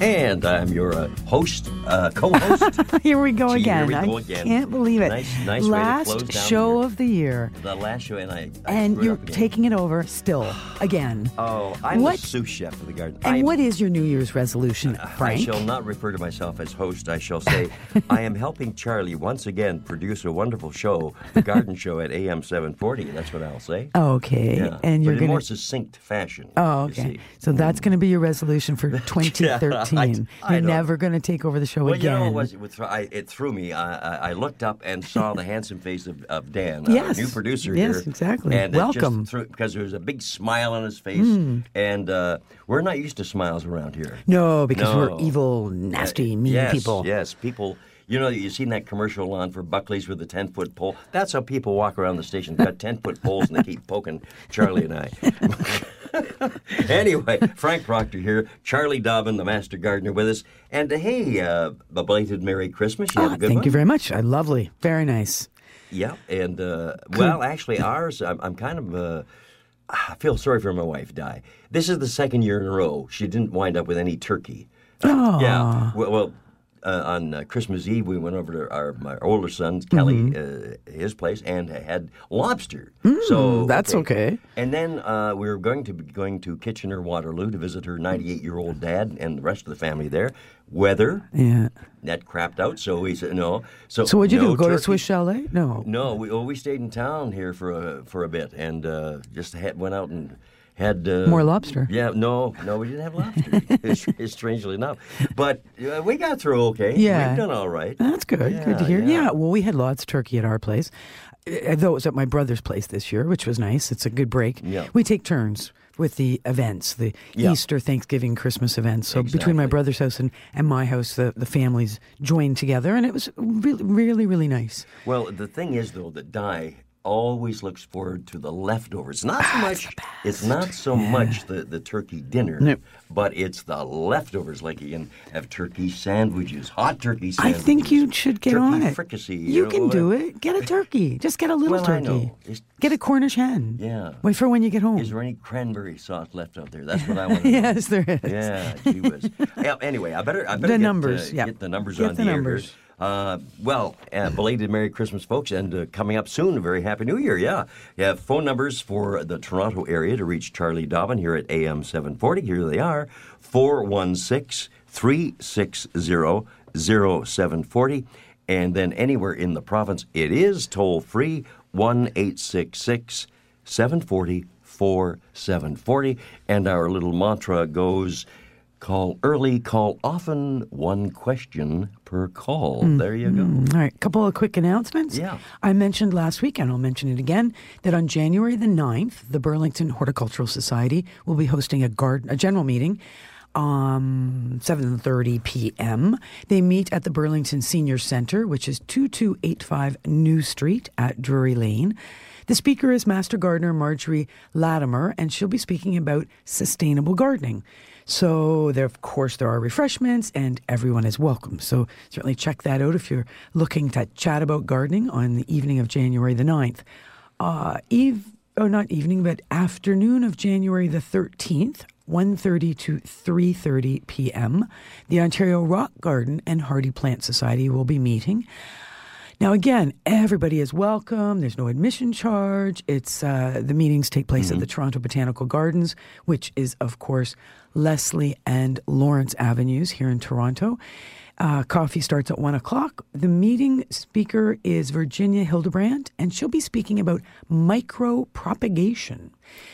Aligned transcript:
And 0.00 0.44
I'm 0.44 0.68
your 0.68 0.92
uh, 0.92 1.08
host, 1.26 1.70
uh, 1.86 2.10
co-host. 2.14 2.80
Here 3.02 3.20
we 3.20 3.32
go 3.32 3.54
Gee, 3.54 3.62
again. 3.62 3.88
here 3.88 4.00
we 4.00 4.06
go 4.06 4.16
I 4.18 4.20
again. 4.20 4.46
can't 4.46 4.70
believe 4.70 5.00
it. 5.00 5.08
Nice- 5.08 5.46
nice 5.46 5.62
way 5.62 5.68
to 5.68 5.72
Last 5.72 6.06
close 6.06 6.22
down 6.24 6.42
show 6.46 6.82
of 6.82 6.96
the 6.96 7.06
year, 7.06 7.52
the 7.62 7.74
last 7.74 8.02
show, 8.02 8.16
and 8.18 8.30
I, 8.30 8.50
I 8.66 8.72
and 8.74 9.02
you're 9.02 9.16
taking 9.16 9.64
it 9.64 9.72
over 9.72 10.02
still 10.02 10.52
again. 10.80 11.30
Oh, 11.38 11.74
I'm 11.82 12.02
What- 12.02 12.18
the 12.20 12.26
sous 12.26 12.48
chef 12.48 12.72
of 12.74 12.86
the 12.86 12.92
garden. 12.92 13.18
and 13.24 13.36
I'm- 13.36 13.44
what 13.44 13.58
is 13.60 13.80
your 13.80 13.88
New 13.88 14.02
Year's 14.02 14.34
resolution, 14.34 14.96
I 14.96 15.06
Frank? 15.10 15.40
shall 15.40 15.60
not 15.60 15.84
refer 15.86 16.12
to 16.12 16.18
myself 16.18 16.60
as 16.60 16.72
host. 16.72 17.08
I 17.08 17.18
shall 17.18 17.40
say 17.40 17.70
I 18.10 18.20
am 18.22 18.34
helping 18.34 18.74
Charlie 18.74 19.14
once 19.14 19.46
again 19.46 19.80
produce 19.80 20.24
a 20.24 20.32
wonderful 20.32 20.70
show, 20.72 21.14
the 21.34 21.42
Garden 21.42 21.74
Show 21.76 22.00
at 22.00 22.10
AM 22.10 22.42
740. 22.42 23.04
That's 23.04 23.32
what 23.32 23.42
I'll 23.42 23.60
say. 23.60 23.88
okay, 23.94 24.56
Yeah, 24.56 24.78
and 24.82 25.04
you're 25.04 25.12
but 25.14 25.18
in 25.18 25.18
going 25.20 25.28
more 25.30 25.40
succinct 25.40 25.96
fashion. 25.96 26.50
Oh, 26.56 26.82
okay. 26.84 27.18
So 27.38 27.52
that's 27.52 27.80
going 27.80 27.92
to 27.92 27.98
be 27.98 28.08
your 28.08 28.20
resolution 28.20 28.76
for 28.76 28.90
2013. 28.98 29.83
I 29.92 30.06
you're 30.52 30.60
know. 30.60 30.68
never 30.68 30.96
going 30.96 31.12
to 31.12 31.20
take 31.20 31.44
over 31.44 31.58
the 31.60 31.66
show 31.66 31.84
Well, 31.84 31.94
again. 31.94 32.12
you 32.12 32.18
know, 32.18 32.24
what 32.26 32.34
was, 32.34 32.52
it, 32.54 32.60
was- 32.60 32.80
I, 32.80 33.08
it 33.10 33.28
threw 33.28 33.52
me. 33.52 33.72
I, 33.72 33.96
I, 33.96 34.30
I 34.30 34.32
looked 34.32 34.62
up 34.62 34.80
and 34.84 35.04
saw 35.04 35.34
the 35.40 35.44
handsome 35.44 35.78
face 35.78 36.06
of, 36.06 36.22
of 36.24 36.52
Dan, 36.52 36.84
Yes. 36.88 37.18
new 37.18 37.28
producer 37.28 37.74
Yes, 37.74 38.00
here. 38.00 38.08
exactly. 38.08 38.56
And 38.56 38.74
Welcome. 38.74 39.26
Threw- 39.26 39.46
because 39.46 39.74
there 39.74 39.82
was 39.82 39.92
a 39.92 40.00
big 40.00 40.22
smile 40.22 40.72
on 40.72 40.84
his 40.84 40.98
face, 40.98 41.26
and 41.74 42.10
uh, 42.10 42.38
we're 42.66 42.82
not 42.82 42.98
used 42.98 43.16
to 43.18 43.24
smiles 43.24 43.64
around 43.64 43.96
here. 43.96 44.18
no, 44.26 44.66
because 44.66 44.92
No. 44.94 44.96
we're 45.16 45.20
evil, 45.20 45.70
nasty, 45.70 46.32
Uh, 46.34 46.36
mean 46.36 46.52
yes, 46.52 46.72
people. 46.72 47.02
Yes, 47.06 47.34
people. 47.34 47.76
You 48.06 48.18
know, 48.20 48.28
you've 48.28 48.52
seen 48.52 48.68
that 48.68 48.84
commercial 48.84 49.32
on 49.32 49.50
for 49.50 49.62
Buckley's 49.62 50.08
with 50.08 50.18
the 50.18 50.26
10 50.26 50.48
foot 50.48 50.74
pole. 50.74 50.94
That's 51.10 51.32
how 51.32 51.40
people 51.40 51.74
walk 51.74 51.98
around 51.98 52.16
the 52.16 52.22
station. 52.22 52.54
They've 52.54 52.66
got 52.66 52.78
10 52.78 52.98
foot 52.98 53.22
poles 53.22 53.48
and 53.48 53.56
they 53.56 53.62
keep 53.62 53.86
poking 53.86 54.20
Charlie 54.50 54.84
and 54.84 54.92
I. 54.92 55.10
anyway, 56.88 57.38
Frank 57.56 57.84
Proctor 57.84 58.18
here, 58.18 58.48
Charlie 58.62 59.00
Dobbin, 59.00 59.36
the 59.36 59.44
master 59.44 59.76
gardener, 59.76 60.12
with 60.12 60.28
us. 60.28 60.44
And 60.70 60.92
uh, 60.92 60.98
hey, 60.98 61.40
uh, 61.40 61.72
a 61.94 62.02
belated 62.02 62.42
Merry 62.42 62.68
Christmas. 62.68 63.14
You 63.14 63.28
good 63.30 63.40
thank 63.40 63.54
one? 63.54 63.64
you 63.64 63.70
very 63.70 63.84
much. 63.84 64.12
Uh, 64.12 64.22
lovely. 64.22 64.70
Very 64.80 65.04
nice. 65.04 65.48
Yeah, 65.90 66.16
and 66.28 66.60
uh, 66.60 66.96
well, 67.10 67.42
actually, 67.42 67.80
ours. 67.80 68.20
I'm, 68.20 68.40
I'm 68.40 68.56
kind 68.56 68.78
of. 68.78 68.94
Uh, 68.94 69.22
I 69.88 70.16
feel 70.18 70.36
sorry 70.36 70.60
for 70.60 70.72
my 70.72 70.82
wife, 70.82 71.14
Di. 71.14 71.42
This 71.70 71.88
is 71.88 71.98
the 71.98 72.08
second 72.08 72.42
year 72.42 72.60
in 72.60 72.66
a 72.66 72.70
row 72.70 73.06
she 73.10 73.26
didn't 73.26 73.52
wind 73.52 73.76
up 73.76 73.86
with 73.86 73.98
any 73.98 74.16
turkey. 74.16 74.68
Uh, 75.02 75.38
yeah. 75.40 75.92
Well, 75.94 76.10
well 76.10 76.32
uh, 76.84 77.02
on 77.04 77.34
uh, 77.34 77.44
Christmas 77.48 77.88
Eve, 77.88 78.06
we 78.06 78.18
went 78.18 78.36
over 78.36 78.52
to 78.52 78.70
our 78.72 78.92
my 78.94 79.16
older 79.22 79.48
son's 79.48 79.84
Kelly, 79.86 80.36
uh, 80.36 80.76
his 80.90 81.14
place, 81.14 81.42
and 81.42 81.68
had 81.70 82.10
lobster. 82.30 82.92
so 83.28 83.64
that's 83.66 83.94
okay. 83.94 84.38
And 84.56 84.72
then 84.72 84.98
uh, 85.00 85.34
we 85.34 85.48
were 85.48 85.58
going 85.58 85.84
to 85.84 85.94
be 85.94 86.04
going 86.04 86.40
to 86.40 86.56
Kitchener 86.58 87.00
Waterloo 87.00 87.50
to 87.50 87.58
visit 87.58 87.84
her 87.86 87.98
98 87.98 88.42
year 88.42 88.58
old 88.58 88.80
dad 88.80 89.16
and 89.20 89.38
the 89.38 89.42
rest 89.42 89.62
of 89.62 89.70
the 89.70 89.76
family 89.76 90.08
there. 90.08 90.30
Weather 90.70 91.28
Yeah. 91.34 91.68
that 92.02 92.24
crapped 92.24 92.58
out, 92.58 92.78
so 92.78 92.98
we 93.00 93.14
said 93.14 93.34
no. 93.34 93.62
So 93.88 94.04
So 94.06 94.18
what'd 94.18 94.32
you 94.32 94.38
no 94.40 94.50
do? 94.50 94.56
Go 94.56 94.68
to. 94.70 94.78
Swiss 94.78 95.02
Chalet? 95.02 95.46
No. 95.52 95.82
No, 95.86 96.14
we 96.14 96.30
well, 96.30 96.44
we 96.44 96.54
stayed 96.56 96.80
in 96.80 96.90
town 96.90 97.32
here 97.32 97.52
for 97.52 97.70
a 97.70 98.04
for 98.04 98.24
a 98.24 98.28
bit 98.28 98.52
and 98.54 98.84
uh, 98.86 99.18
just 99.32 99.52
had, 99.54 99.78
went 99.78 99.94
out 99.94 100.08
and 100.08 100.36
had 100.74 101.08
uh, 101.08 101.26
More 101.28 101.44
lobster. 101.44 101.86
Yeah, 101.90 102.10
no, 102.14 102.54
no, 102.64 102.78
we 102.78 102.88
didn't 102.88 103.02
have 103.02 103.14
lobster. 103.14 104.26
strangely 104.26 104.74
enough, 104.74 104.98
but 105.36 105.62
uh, 105.80 106.02
we 106.02 106.16
got 106.16 106.40
through 106.40 106.64
okay. 106.66 106.96
Yeah. 106.96 107.28
we've 107.30 107.38
done 107.38 107.50
all 107.50 107.68
right. 107.68 107.96
That's 107.98 108.24
good. 108.24 108.38
good 108.40 108.50
to 108.78 108.84
Yeah, 108.84 108.86
hear. 108.86 108.98
yeah. 109.00 109.06
Yeah. 109.06 109.30
Well, 109.30 109.50
we 109.50 109.62
had 109.62 109.74
lots 109.74 110.02
of 110.02 110.06
turkey 110.06 110.38
at 110.38 110.44
our 110.44 110.58
place. 110.58 110.90
Uh, 111.46 111.74
Though 111.76 111.90
it 111.90 111.94
was 111.94 112.06
at 112.06 112.14
my 112.14 112.24
brother's 112.24 112.60
place 112.60 112.86
this 112.86 113.12
year, 113.12 113.24
which 113.24 113.46
was 113.46 113.58
nice. 113.58 113.92
It's 113.92 114.06
a 114.06 114.10
good 114.10 114.30
break. 114.30 114.60
Yeah. 114.64 114.88
We 114.94 115.04
take 115.04 115.22
turns 115.24 115.72
with 115.98 116.16
the 116.16 116.40
events, 116.44 116.94
the 116.94 117.12
Yeah. 117.34 117.52
Easter, 117.52 117.78
Thanksgiving, 117.78 118.34
Christmas 118.34 118.76
events. 118.78 119.06
So 119.08 119.22
between 119.22 119.54
my 119.54 119.66
brother's 119.66 119.98
house 120.00 120.18
and, 120.18 120.30
and 120.54 120.66
my 120.66 120.86
house, 120.86 121.14
the, 121.14 121.32
the 121.36 121.46
families 121.46 122.00
joined 122.20 122.56
together, 122.56 122.96
and 122.96 123.06
it 123.06 123.12
was 123.12 123.28
really, 123.36 123.84
really, 123.84 124.26
really 124.26 124.48
nice. 124.48 124.86
Well, 125.06 125.30
the 125.30 125.46
thing 125.46 125.74
is 125.74 125.92
though 125.92 126.10
that 126.10 126.32
Di 126.32 126.76
always 127.14 127.62
looks 127.62 127.84
forward 127.84 128.26
to 128.28 128.38
the 128.38 128.50
leftovers. 128.50 129.24
Not 129.24 129.44
so 129.44 129.58
much. 129.58 129.88
It's 130.24 130.42
not 130.42 130.72
so 130.72 130.96
much 130.96 131.44
the, 131.46 131.62
the 131.64 131.78
turkey 131.78 132.20
dinner, 132.22 132.58
No. 132.60 132.76
but 133.10 133.36
it's 133.36 133.62
the 133.62 133.84
leftovers. 133.84 134.62
Like 134.62 134.80
you 134.80 134.90
can 134.90 135.10
have 135.32 135.48
turkey 135.50 135.90
sandwiches, 135.90 136.70
hot 136.70 137.00
turkey 137.00 137.30
sandwiches. 137.30 137.60
I 137.62 137.64
think 137.64 137.90
you 137.92 138.10
should 138.10 138.40
get 138.40 138.56
on 138.56 138.82
it. 138.82 138.94
Fricassee. 138.94 139.36
You 139.36 139.64
know, 139.64 139.70
can 139.70 139.88
do 139.90 140.08
whatever. 140.08 140.28
it. 140.30 140.40
Get 140.40 140.56
a 140.56 140.64
turkey. 140.66 141.18
Just 141.18 141.38
get 141.38 141.50
a 141.50 141.54
little 141.54 141.76
Well, 141.76 141.84
turkey. 141.84 142.04
know. 142.04 142.38
It's- 142.42 142.62
Get 142.80 142.92
a 142.92 142.98
Cornish 142.98 143.36
hen. 143.36 143.78
Yeah. 143.80 144.12
Wait 144.22 144.36
for 144.36 144.46
when 144.48 144.62
you 144.62 144.68
get 144.68 144.82
home. 144.82 144.98
Is 144.98 145.08
there 145.10 145.20
any 145.20 145.34
cranberry 145.34 145.96
sauce 145.96 146.28
left 146.34 146.58
out 146.58 146.70
there? 146.70 146.84
That's 146.84 147.06
what 147.08 147.16
I 147.18 147.26
want 147.28 147.42
to 147.42 147.50
know. 147.50 147.58
yes, 147.60 147.86
there 147.86 148.04
is. 148.06 148.20
Yeah, 148.30 148.74
gee 148.84 149.00
whiz. 149.00 149.30
yeah, 149.56 149.76
anyway, 149.80 150.12
I 150.12 150.20
better, 150.22 150.42
I 150.48 150.56
better 150.56 150.66
The 150.66 150.72
get, 150.74 150.80
numbers, 150.80 151.28
uh, 151.30 151.34
yeah. 151.34 151.46
get 151.46 151.60
the 151.60 151.68
numbers 151.68 151.96
Get 151.98 152.08
on 152.10 152.14
the 152.16 152.24
the, 152.24 152.30
numbers. 152.30 152.66
air. 152.66 152.70
Uh, 152.98 153.38
well, 153.62 153.96
uh, 154.12 154.30
belated 154.30 154.70
Merry 154.70 154.88
Christmas, 154.88 155.24
folks, 155.24 155.50
and 155.50 155.74
uh, 155.74 155.86
coming 155.90 156.16
up 156.16 156.28
soon, 156.28 156.56
a 156.56 156.60
very 156.60 156.82
Happy 156.82 157.04
New 157.04 157.18
Year. 157.18 157.36
Yeah, 157.36 157.64
you 157.96 158.04
have 158.04 158.20
phone 158.20 158.44
numbers 158.44 158.80
for 158.80 159.24
the 159.24 159.38
Toronto 159.38 159.82
area 159.84 160.16
to 160.16 160.24
reach 160.24 160.52
Charlie 160.52 160.86
Dobbin 160.86 161.18
here 161.18 161.34
at 161.34 161.50
AM 161.50 161.82
740. 161.82 162.42
Here 162.42 162.64
they 162.64 162.78
are 162.78 163.08
416 163.40 164.72
360 164.86 166.46
0740. 166.76 168.04
And 168.46 168.74
then 168.74 168.92
anywhere 168.92 169.32
in 169.32 169.54
the 169.54 169.62
province, 169.62 170.06
it 170.14 170.30
is 170.30 170.66
toll 170.66 171.00
free 171.00 171.44
1 171.72 172.08
866 172.14 173.26
740 173.64 174.44
4740. 174.60 176.18
And 176.46 176.68
our 176.68 176.90
little 176.90 177.12
mantra 177.12 177.66
goes 177.66 178.26
call 178.80 179.18
early, 179.22 179.58
call 179.58 179.98
often, 180.04 180.60
one 180.68 181.10
question 181.10 181.88
per 182.14 182.28
call. 182.28 182.82
There 182.84 183.16
you 183.16 183.28
go. 183.30 183.42
All 183.42 183.80
right, 183.80 183.98
couple 183.98 184.24
of 184.24 184.34
quick 184.34 184.56
announcements. 184.56 185.18
Yeah. 185.18 185.38
I 185.64 185.72
mentioned 185.72 186.14
last 186.14 186.42
week, 186.42 186.60
and 186.60 186.70
I'll 186.70 186.78
mention 186.78 187.08
it 187.08 187.18
again, 187.18 187.52
that 187.82 187.92
on 187.92 188.06
January 188.06 188.54
the 188.54 188.66
9th, 188.66 189.22
the 189.28 189.40
Burlington 189.40 189.88
Horticultural 189.88 190.46
Society 190.46 191.04
will 191.26 191.34
be 191.34 191.46
hosting 191.46 191.82
a 191.82 191.88
garden, 191.88 192.30
a 192.30 192.36
general 192.36 192.62
meeting, 192.62 193.00
um, 193.56 194.60
7.30 194.62 195.42
p.m. 195.42 196.16
They 196.46 196.60
meet 196.60 196.92
at 196.92 197.02
the 197.02 197.10
Burlington 197.10 197.60
Senior 197.60 197.98
Center, 197.98 198.46
which 198.46 198.68
is 198.68 198.78
2285 198.86 199.96
New 200.06 200.40
Street 200.40 200.90
at 200.96 201.20
Drury 201.20 201.56
Lane. 201.56 201.96
The 202.46 202.54
speaker 202.54 202.92
is 202.92 203.08
Master 203.08 203.38
Gardener 203.38 203.72
Marjorie 203.72 204.28
Latimer, 204.52 205.16
and 205.18 205.32
she'll 205.32 205.48
be 205.48 205.58
speaking 205.58 205.96
about 205.96 206.28
sustainable 206.44 207.14
gardening. 207.14 207.64
So, 208.06 208.70
there, 208.72 208.84
of 208.84 209.00
course, 209.00 209.36
there 209.36 209.48
are 209.48 209.58
refreshments, 209.58 210.30
and 210.34 210.60
everyone 210.68 211.06
is 211.06 211.18
welcome. 211.18 211.58
So, 211.58 211.86
certainly 212.10 212.34
check 212.34 212.62
that 212.62 212.82
out 212.82 212.94
if 212.94 213.10
you're 213.10 213.24
looking 213.54 213.88
to 213.90 214.06
chat 214.14 214.42
about 214.42 214.66
gardening 214.66 215.08
on 215.08 215.36
the 215.36 215.54
evening 215.54 215.78
of 215.78 215.88
January 215.88 216.34
the 216.34 216.44
9th. 216.44 216.80
Uh, 217.40 217.78
eve, 217.88 218.26
oh, 218.58 218.68
not 218.68 218.90
evening, 218.90 219.22
but 219.22 219.40
afternoon 219.50 220.22
of 220.22 220.36
January 220.36 220.86
the 220.86 220.98
13th, 220.98 221.84
1.30 222.08 222.76
to 222.76 223.00
3.30 223.00 224.06
p.m., 224.06 224.68
the 225.08 225.20
Ontario 225.20 225.62
Rock 225.62 225.92
Garden 226.00 226.42
and 226.46 226.60
Hardy 226.60 226.90
Plant 226.90 227.24
Society 227.24 227.70
will 227.70 227.86
be 227.86 227.98
meeting. 227.98 228.46
Now, 229.40 229.52
again, 229.52 229.94
everybody 230.06 230.60
is 230.60 230.72
welcome. 230.72 231.40
There's 231.40 231.58
no 231.58 231.66
admission 231.66 232.12
charge. 232.12 232.84
It's 232.86 233.22
uh, 233.22 233.62
the 233.64 233.74
meetings 233.74 234.08
take 234.08 234.26
place 234.26 234.52
at 234.52 234.60
the 234.60 234.66
Toronto 234.66 235.00
Botanical 235.00 235.46
Gardens, 235.46 235.96
which 236.24 236.52
is, 236.54 236.76
of 236.80 236.98
course, 237.00 237.34
Leslie 237.74 238.36
and 238.46 238.80
Lawrence 238.86 239.34
Avenues 239.38 239.90
here 239.90 240.08
in 240.08 240.20
Toronto. 240.20 240.78
Uh, 241.38 241.64
coffee 241.64 242.00
starts 242.00 242.30
at 242.30 242.38
one 242.38 242.54
o'clock. 242.54 243.04
The 243.12 243.26
meeting 243.26 243.84
speaker 243.90 244.56
is 244.62 244.90
Virginia 244.90 245.42
Hildebrandt, 245.42 246.12
and 246.16 246.32
she'll 246.32 246.48
be 246.48 246.60
speaking 246.60 247.00
about 247.00 247.22
micropropagation. 247.50 249.30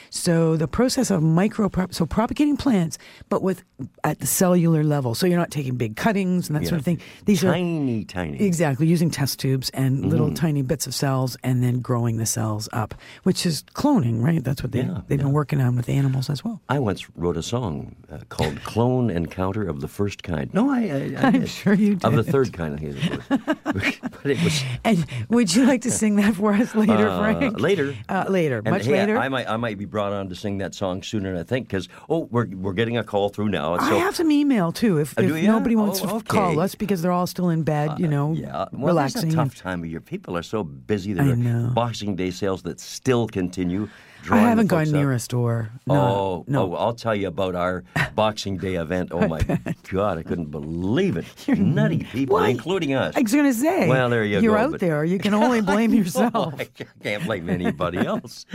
So 0.09 0.57
the 0.57 0.67
process 0.67 1.11
of 1.11 1.23
micro 1.23 1.71
so 1.91 2.07
propagating 2.07 2.57
plants, 2.57 2.99
but 3.29 3.43
with 3.43 3.63
at 4.03 4.21
the 4.21 4.27
cellular 4.27 4.83
level. 4.83 5.15
So 5.15 5.27
you're 5.27 5.39
not 5.39 5.51
taking 5.51 5.77
big 5.77 5.97
cuttings 5.97 6.49
and 6.49 6.57
that 6.57 6.67
sort 6.67 6.79
of 6.79 6.85
thing. 6.85 7.01
These 7.27 7.43
tiny, 7.43 7.53
are 7.53 7.55
tiny. 7.55 8.05
tiny. 8.05 8.43
Exactly, 8.43 8.87
using 8.87 9.11
test 9.11 9.39
tubes 9.39 9.71
and 9.71 9.99
mm-hmm. 9.99 10.09
little 10.09 10.33
tiny 10.33 10.63
bits 10.63 10.87
of 10.87 10.95
cells, 10.95 11.37
and 11.45 11.63
then 11.63 11.81
growing 11.81 12.17
the 12.17 12.27
cells 12.27 12.69
up, 12.73 12.95
which 13.25 13.45
is 13.45 13.63
cloning, 13.75 14.23
right? 14.23 14.43
That's 14.43 14.63
what 14.63 14.73
they 14.73 14.81
yeah, 14.81 15.03
they've 15.09 15.19
yeah. 15.19 15.27
been 15.27 15.33
working 15.33 15.61
on 15.61 15.77
with 15.77 15.91
animals 15.91 16.31
as 16.31 16.43
well. 16.43 16.63
I 16.69 16.79
once 16.79 17.09
wrote 17.15 17.37
a 17.37 17.43
song 17.43 17.90
uh, 18.11 18.19
called 18.29 18.63
"Clone 18.65 19.11
Encounter 19.11 19.69
of 19.69 19.81
the 19.81 19.89
First 19.89 20.23
Kind." 20.23 20.53
No, 20.53 20.71
I, 20.71 20.79
I, 20.79 21.15
I 21.19 21.29
am 21.29 21.47
sure 21.47 21.75
you 21.75 21.95
did. 21.95 22.05
Of 22.05 22.15
the 22.15 22.25
third 22.25 22.53
kind, 22.53 22.75
I 22.75 22.79
think 22.79 22.97
it 22.97 23.11
was. 23.29 23.97
but 24.23 24.31
it 24.31 24.43
was. 24.43 24.63
And 24.85 25.07
would 25.29 25.55
you 25.55 25.67
like 25.67 25.83
to 25.83 25.91
sing 25.91 26.17
that 26.17 26.35
for 26.35 26.53
us 26.53 26.75
later, 26.75 27.09
uh, 27.09 27.19
Frank? 27.19 27.61
Later. 27.61 27.97
Uh, 28.09 28.25
later, 28.29 28.59
and 28.59 28.71
much 28.71 28.87
hey, 28.87 28.93
later. 28.93 29.19
I 29.19 29.29
might 29.29 29.49
I 29.49 29.57
might 29.57 29.79
be 29.79 29.85
brought 29.85 30.13
on 30.13 30.29
to 30.29 30.35
sing 30.35 30.59
that 30.59 30.75
song 30.75 31.03
sooner 31.03 31.33
than 31.33 31.41
I 31.41 31.45
think 31.45 31.69
because 31.69 31.89
oh 32.09 32.29
we're 32.31 32.47
we're 32.49 32.73
getting 32.73 32.97
a 32.97 33.05
call 33.05 33.29
through 33.29 33.49
now. 33.49 33.77
So, 33.79 33.85
I 33.85 33.99
have 33.99 34.17
some 34.17 34.31
email 34.31 34.73
too. 34.73 34.99
If, 34.99 35.15
oh, 35.19 35.23
if 35.23 35.45
nobody 35.45 35.77
wants 35.77 36.01
oh, 36.03 36.07
to 36.07 36.15
okay. 36.17 36.27
call 36.27 36.61
us 36.61 36.75
because 36.75 37.03
they're 37.03 37.13
all 37.13 37.27
still 37.27 37.51
in 37.51 37.63
bed, 37.63 37.99
you 37.99 38.09
know, 38.09 38.33
uh, 38.33 38.35
yeah. 38.35 38.65
well, 38.73 38.95
relaxing. 38.95 39.27
It's 39.27 39.35
a 39.35 39.37
tough 39.37 39.55
time 39.57 39.83
of 39.83 39.91
year. 39.91 40.01
People 40.01 40.37
are 40.37 40.43
so 40.43 40.63
busy. 40.63 41.13
There 41.13 41.25
I 41.25 41.31
are. 41.31 41.71
Boxing 41.71 42.17
Day 42.17 42.31
sales 42.31 42.63
that 42.63 42.81
still 42.81 43.27
continue. 43.27 43.89
I 44.31 44.39
haven't 44.39 44.67
gone 44.67 44.89
up. 44.89 44.95
near 44.95 45.13
a 45.13 45.19
store. 45.19 45.71
No, 45.87 45.95
oh, 45.95 46.45
no. 46.47 46.73
oh, 46.75 46.77
I'll 46.77 46.95
tell 46.95 47.15
you 47.15 47.29
about 47.29 47.55
our 47.55 47.85
Boxing 48.15 48.57
Day 48.59 48.75
event. 48.75 49.11
Oh 49.13 49.27
my 49.29 49.41
God, 49.89 50.19
I 50.19 50.23
couldn't 50.23 50.51
believe 50.51 51.17
it. 51.17 51.25
You're 51.47 51.57
Nutty 51.57 52.05
people, 52.05 52.43
including 52.43 52.95
us. 52.95 53.17
I 53.17 53.21
was 53.23 53.33
going 53.33 53.47
to 53.47 53.55
say. 53.55 53.89
Well, 53.89 54.09
there 54.11 54.25
you 54.25 54.41
You're 54.41 54.57
go, 54.57 54.63
out 54.65 54.71
but- 54.73 54.81
there. 54.81 55.05
You 55.05 55.19
can 55.19 55.35
only 55.35 55.61
blame 55.73 55.95
yourself. 55.95 56.33
Oh, 56.41 56.53
I 56.59 56.69
can't 57.03 57.25
blame 57.25 57.49
anybody 57.49 57.99
else. 57.99 58.47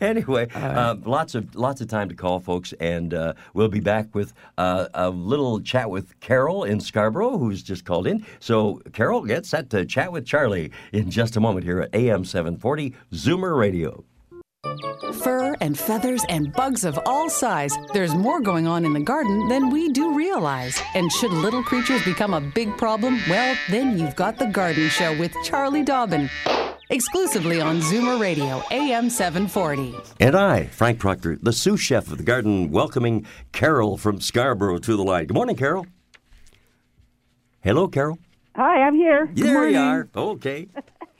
anyway, 0.00 0.48
uh, 0.54 0.96
lots 1.04 1.34
of 1.34 1.54
lots 1.54 1.80
of 1.80 1.88
time 1.88 2.08
to 2.08 2.14
call, 2.14 2.40
folks, 2.40 2.72
and 2.80 3.14
uh, 3.14 3.32
we'll 3.54 3.68
be 3.68 3.80
back 3.80 4.14
with 4.14 4.32
uh, 4.58 4.88
a 4.94 5.08
little 5.10 5.60
chat 5.60 5.88
with 5.90 6.18
Carol 6.20 6.64
in 6.64 6.80
Scarborough, 6.80 7.38
who's 7.38 7.62
just 7.62 7.84
called 7.84 8.06
in. 8.06 8.24
So, 8.38 8.80
Carol, 8.92 9.22
get 9.24 9.46
set 9.46 9.70
to 9.70 9.84
chat 9.84 10.12
with 10.12 10.26
Charlie 10.26 10.72
in 10.92 11.10
just 11.10 11.36
a 11.36 11.40
moment 11.40 11.64
here 11.64 11.80
at 11.80 11.94
AM 11.94 12.24
740 12.24 12.94
Zoomer 13.12 13.56
Radio. 13.58 14.04
Fur 15.22 15.56
and 15.60 15.78
feathers 15.78 16.22
and 16.28 16.52
bugs 16.52 16.84
of 16.84 16.98
all 17.06 17.30
size. 17.30 17.76
There's 17.92 18.14
more 18.14 18.40
going 18.40 18.66
on 18.66 18.84
in 18.84 18.92
the 18.92 19.00
garden 19.00 19.48
than 19.48 19.70
we 19.70 19.90
do 19.90 20.14
realize. 20.14 20.80
And 20.94 21.10
should 21.12 21.32
little 21.32 21.62
creatures 21.62 22.04
become 22.04 22.34
a 22.34 22.40
big 22.40 22.76
problem, 22.76 23.18
well, 23.28 23.56
then 23.70 23.98
you've 23.98 24.16
got 24.16 24.38
The 24.38 24.46
Garden 24.46 24.88
Show 24.88 25.16
with 25.18 25.34
Charlie 25.44 25.82
Dobbin. 25.82 26.28
Exclusively 26.90 27.60
on 27.60 27.80
Zoomer 27.80 28.20
Radio, 28.20 28.62
AM 28.70 29.08
740. 29.10 29.94
And 30.18 30.36
I, 30.36 30.64
Frank 30.66 30.98
Proctor, 30.98 31.38
the 31.40 31.52
sous 31.52 31.80
chef 31.80 32.10
of 32.10 32.18
the 32.18 32.24
garden, 32.24 32.70
welcoming 32.70 33.26
Carol 33.52 33.96
from 33.96 34.20
Scarborough 34.20 34.78
to 34.78 34.96
the 34.96 35.04
line. 35.04 35.26
Good 35.26 35.34
morning, 35.34 35.56
Carol. 35.56 35.86
Hello, 37.60 37.86
Carol. 37.88 38.18
Hi, 38.56 38.82
I'm 38.82 38.94
here. 38.94 39.30
there 39.34 39.54
morning. 39.54 39.74
you 39.74 39.80
are. 39.80 40.08
Okay. 40.16 40.66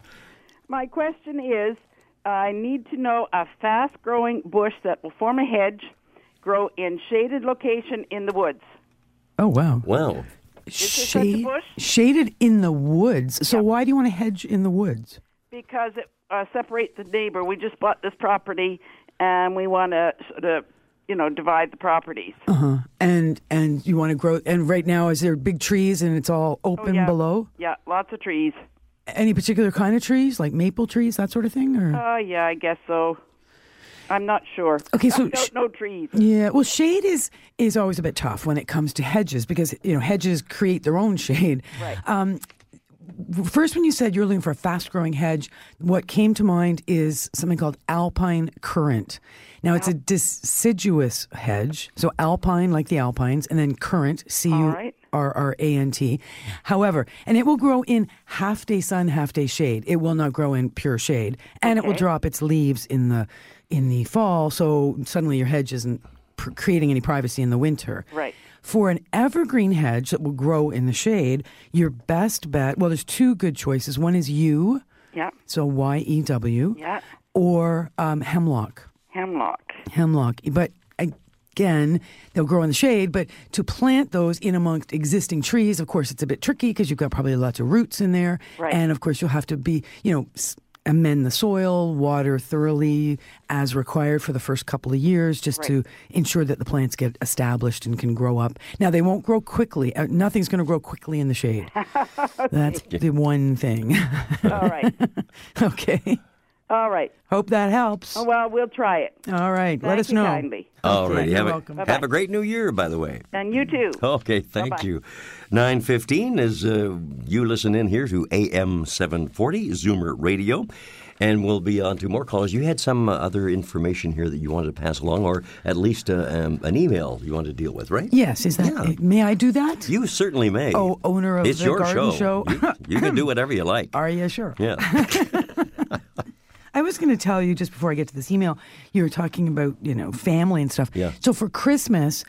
My 0.69 0.87
question 0.87 1.39
is 1.41 1.77
I 2.25 2.53
need 2.53 2.87
to 2.91 2.97
know 2.97 3.29
a 3.33 3.47
fast 3.61 3.95
growing 4.03 4.43
bush 4.45 4.75
that 4.85 5.03
will 5.03 5.13
form 5.19 5.39
a 5.39 5.45
hedge, 5.45 5.83
grow 6.41 6.69
in 6.77 7.01
shaded 7.09 7.43
location 7.45 8.05
in 8.11 8.27
the 8.27 8.33
woods. 8.33 8.63
Oh, 9.39 9.49
wow. 9.49 9.83
Well, 9.85 10.25
this 10.67 10.77
such 10.77 11.17
a 11.23 11.43
Shade- 11.43 11.47
shaded 11.79 12.35
in 12.41 12.61
the 12.61 12.73
woods. 12.73 13.47
So, 13.49 13.57
Yeah. 13.59 13.63
why 13.63 13.85
do 13.85 13.89
you 13.89 13.97
want 13.97 14.07
to 14.09 14.13
hedge 14.13 14.45
in 14.45 14.63
the 14.63 14.71
woods? 14.71 15.21
Because 15.51 15.93
it 15.97 16.11
uh, 16.31 16.45
separates 16.53 16.97
the 16.97 17.05
neighbor. 17.05 17.43
We 17.43 17.57
just 17.57 17.79
bought 17.81 18.03
this 18.03 18.13
property 18.19 18.81
and 19.19 19.57
we 19.57 19.67
want 19.67 19.93
to 19.93 20.13
sort 20.29 20.45
of, 20.45 20.65
you 21.09 21.15
know, 21.17 21.29
divide 21.29 21.73
the 21.73 21.77
properties. 21.77 22.35
Uh-huh. 22.47 22.79
And 23.01 23.41
and 23.51 23.85
you 23.87 23.97
want 23.97 24.11
to 24.11 24.15
grow. 24.15 24.41
And 24.47 24.69
right 24.69 24.87
now, 24.87 25.09
is 25.09 25.21
there 25.23 25.35
big 25.37 25.59
trees 25.59 26.03
and 26.03 26.17
it's 26.17 26.31
all 26.31 26.61
open 26.63 26.91
Oh, 26.91 27.01
yeah. 27.01 27.07
below? 27.07 27.49
Yeah, 27.59 27.75
lots 27.87 28.13
of 28.13 28.21
trees. 28.21 28.53
Any 29.15 29.35
particular 29.35 29.71
kind 29.71 29.95
of 29.97 30.03
trees, 30.03 30.41
like 30.41 30.53
maple 30.53 30.87
trees, 30.87 31.17
that 31.17 31.31
sort 31.31 31.45
of 31.45 31.53
thing, 31.53 31.77
or? 31.77 31.95
Oh, 31.97 32.17
yeah, 32.17 32.47
I 32.47 32.55
guess 32.55 32.79
so. 32.87 33.19
I'm 34.11 34.27
not 34.27 34.43
sure. 34.57 34.81
Okay, 34.93 35.09
so 35.09 35.31
I 35.33 35.39
sh- 35.39 35.51
don't 35.51 35.73
trees. 35.73 36.09
Yeah, 36.13 36.51
well, 36.51 36.65
shade 36.65 37.05
is 37.05 37.31
is 37.59 37.77
always 37.77 37.99
a 37.99 38.03
bit 38.03 38.17
tough 38.17 38.45
when 38.45 38.57
it 38.59 38.67
comes 38.67 38.93
to 38.95 39.05
hedges 39.05 39.47
because 39.47 39.73
you 39.85 39.95
know 39.95 40.01
hedges 40.01 40.43
create 40.43 40.83
their 40.83 40.99
own 40.99 41.17
shade. 41.29 41.63
Right. 41.81 41.97
Um, 42.09 42.41
first, 43.45 43.77
when 43.77 43.85
you 43.85 43.93
said 43.93 44.17
you're 44.17 44.27
looking 44.27 44.41
for 44.41 44.51
a 44.51 44.55
fast 44.57 44.91
growing 44.91 45.13
hedge, 45.13 45.49
what 45.79 46.09
came 46.09 46.35
to 46.35 46.43
mind 46.43 46.83
is 46.89 47.31
something 47.33 47.57
called 47.57 47.77
alpine 47.89 48.51
currant. 48.63 49.21
Now, 49.63 49.75
it's 49.75 49.89
a 49.89 49.95
deciduous 49.95 51.29
hedge, 51.33 51.91
so 51.95 52.11
alpine 52.19 52.73
like 52.73 52.89
the 52.89 52.99
alpines, 52.99 53.47
and 53.47 53.59
then 53.59 53.75
currant, 53.77 54.25
C 54.27 54.51
All 54.53 54.59
U 54.59 54.67
right. 54.71 54.95
R 55.13 55.33
R 55.37 55.57
A 55.59 55.77
N 55.77 55.91
T. 55.91 56.21
However, 56.65 57.07
and 57.27 57.37
it 57.37 57.47
will 57.47 57.57
grow 57.57 57.83
in 57.85 58.09
half 58.27 58.67
day 58.67 58.81
sun, 58.81 59.09
half 59.09 59.33
day 59.33 59.47
shade. 59.47 59.85
It 59.87 59.97
will 59.97 60.15
not 60.15 60.33
grow 60.33 60.55
in 60.55 60.71
pure 60.71 60.99
shade, 60.99 61.37
and 61.63 61.79
it 61.79 61.85
will 61.85 61.95
drop 61.95 62.25
its 62.25 62.41
leaves 62.43 62.87
in 62.87 63.09
the 63.09 63.27
in 63.71 63.89
the 63.89 64.05
fall. 64.05 64.51
So 64.51 64.97
suddenly 65.05 65.39
your 65.39 65.47
hedge 65.47 65.73
isn't 65.73 66.03
pr- 66.37 66.51
creating 66.53 66.91
any 66.91 67.01
privacy 67.01 67.43
in 67.43 67.51
the 67.51 67.59
winter. 67.59 68.05
Right. 68.13 68.35
For 68.63 68.91
an 68.91 68.99
evergreen 69.13 69.73
hedge 69.73 70.11
that 70.11 70.21
will 70.21 70.33
grow 70.33 70.69
in 70.71 70.85
the 70.87 70.93
shade, 70.93 71.45
your 71.73 71.89
best 71.89 72.51
bet. 72.51 72.77
Well, 72.79 72.91
there's 72.91 73.05
two 73.05 73.35
good 73.35 73.57
choices. 73.57 73.99
One 73.99 74.15
is 74.15 74.29
yew, 74.29 74.83
Yeah, 75.15 75.31
so 75.47 75.65
Y 75.65 75.99
E 75.99 76.21
W, 76.23 76.75
yeah. 76.79 77.01
or 77.33 77.91
um, 77.97 78.21
hemlock 78.21 78.87
Hemlock. 79.09 79.63
hemlock. 79.93 80.41
But 80.53 80.73
again, 81.53 82.01
they'll 82.33 82.45
grow 82.45 82.63
in 82.63 82.69
the 82.69 82.75
shade. 82.75 83.13
But 83.13 83.29
to 83.53 83.65
plant 83.65 84.13
those 84.13 84.39
in 84.39 84.55
amongst 84.55 84.93
existing 84.93 85.43
trees, 85.43 85.81
of 85.81 85.87
course, 85.89 86.11
it's 86.11 86.23
a 86.23 86.27
bit 86.27 86.41
tricky 86.43 86.69
because 86.69 86.91
you've 86.91 86.99
got 86.99 87.11
probably 87.11 87.37
lots 87.37 87.61
of 87.61 87.71
roots 87.71 88.01
in 88.01 88.13
there. 88.13 88.39
Right. 88.59 88.73
And 88.73 88.91
of 88.91 89.01
course, 89.01 89.21
you'll 89.21 89.31
have 89.31 89.47
to 89.47 89.57
be, 89.57 89.85
you 90.03 90.13
know, 90.13 90.27
amend 90.87 91.27
the 91.27 91.31
soil, 91.31 91.95
water 91.95 92.39
thoroughly 92.39 93.19
as 93.51 93.75
required 93.75 94.23
for 94.23 94.33
the 94.33 94.41
first 94.41 94.67
couple 94.67 94.93
of 94.93 94.99
years 94.99 95.41
just 95.41 95.63
to 95.63 95.85
ensure 96.11 96.45
that 96.45 96.59
the 96.59 96.65
plants 96.65 96.97
get 96.97 97.19
established 97.21 97.85
and 97.85 97.99
can 97.99 98.15
grow 98.15 98.39
up. 98.39 98.59
Now, 98.79 98.91
they 98.91 99.03
won't 99.03 99.25
grow 99.25 99.41
quickly. 99.41 99.95
Uh, 99.95 100.07
nothing's 100.09 100.49
going 100.49 100.59
to 100.61 100.65
grow 100.65 100.81
quickly 100.81 101.21
in 101.21 101.29
the 101.29 101.35
shade. 101.35 101.71
That's 102.51 102.81
the 102.83 103.11
one 103.11 103.57
thing. 103.57 103.97
All 104.45 104.69
right. 104.69 104.95
okay. 105.63 106.19
All 106.71 106.89
right. 106.89 107.13
Hope 107.31 107.51
that 107.51 107.71
helps. 107.73 108.17
Oh, 108.17 108.23
well, 108.25 108.49
we'll 108.49 108.69
try 108.69 109.01
it. 109.01 109.13
All 109.33 109.53
right. 109.53 109.83
Let 109.83 109.99
us 109.99 110.09
you 110.09 110.15
know. 110.15 110.25
kindly. 110.25 110.71
all 110.85 111.11
right. 111.11 111.29
you're 111.29 111.37
Have, 111.37 111.47
welcome. 111.47 111.79
a, 111.81 111.85
have 111.87 112.05
a 112.05 112.09
great 112.09 112.31
new 112.31 112.43
year, 112.43 112.71
by 112.71 112.89
the 112.89 112.99
way. 112.99 113.23
And 113.33 113.53
you 113.53 113.65
too. 113.65 113.91
Okay, 114.03 114.41
thank 114.41 114.71
Bye-bye. 114.71 114.83
you. 114.85 115.03
915 115.51 116.39
is 116.39 116.65
uh, 116.65 116.97
you 117.27 117.45
listen 117.45 117.75
in 117.75 117.89
here 117.89 118.07
to 118.07 118.27
AM 118.31 118.87
740 118.87 119.71
Zoomer 119.71 120.15
Radio. 120.17 120.67
And 121.23 121.45
we'll 121.45 121.61
be 121.61 121.83
on 121.83 121.99
to 121.99 122.09
more 122.09 122.25
calls. 122.25 122.51
You 122.53 122.63
had 122.63 122.81
some 122.81 123.09
uh, 123.11 123.13
other 123.13 123.47
information 123.51 124.13
here 124.13 124.31
that 124.31 124.39
you 124.39 124.51
wanted 124.51 124.75
to 124.75 124.81
pass 124.81 125.01
along, 125.01 125.27
or 125.27 125.45
at 125.67 125.77
least 125.77 126.09
uh, 126.09 126.25
um, 126.31 126.61
an 126.63 126.79
email 126.79 127.21
you 127.23 127.35
wanted 127.35 127.49
to 127.49 127.63
deal 127.63 127.73
with, 127.75 127.91
right? 127.91 128.09
Yes, 128.11 128.47
is 128.47 128.57
that? 128.57 128.73
Yeah. 128.73 128.95
May 128.99 129.23
I 129.23 129.35
do 129.35 129.53
that? 129.53 129.87
You 129.87 130.07
certainly 130.07 130.49
may. 130.49 130.73
Oh, 130.75 130.99
owner 131.05 131.37
of 131.37 131.47
it's 131.47 131.59
the 131.59 131.67
your 131.67 131.79
garden 131.81 132.13
show. 132.13 132.45
show. 132.49 132.53
You, 132.89 132.95
you 132.95 133.01
can 133.01 133.15
do 133.15 133.27
whatever 133.31 133.53
you 133.53 133.65
like. 133.65 133.91
Are 133.93 134.09
you 134.09 134.29
sure? 134.31 134.55
Yeah. 134.59 134.77
I 136.81 136.83
was 136.83 136.97
going 136.97 137.11
to 137.11 137.23
tell 137.23 137.43
you 137.43 137.55
just 137.55 137.73
before 137.73 137.91
I 137.93 137.95
get 137.95 138.09
to 138.09 138.15
this 138.15 138.31
email, 138.31 138.57
you 138.95 139.03
were 139.03 139.11
talking 139.11 139.49
about, 139.49 139.77
you 139.83 139.95
know, 139.95 140.13
family 140.13 140.63
and 140.63 140.73
stuff. 140.73 140.91
Yeah. 140.95 141.13
So 141.21 141.35
for 141.35 141.51
Christmas, 141.51 142.25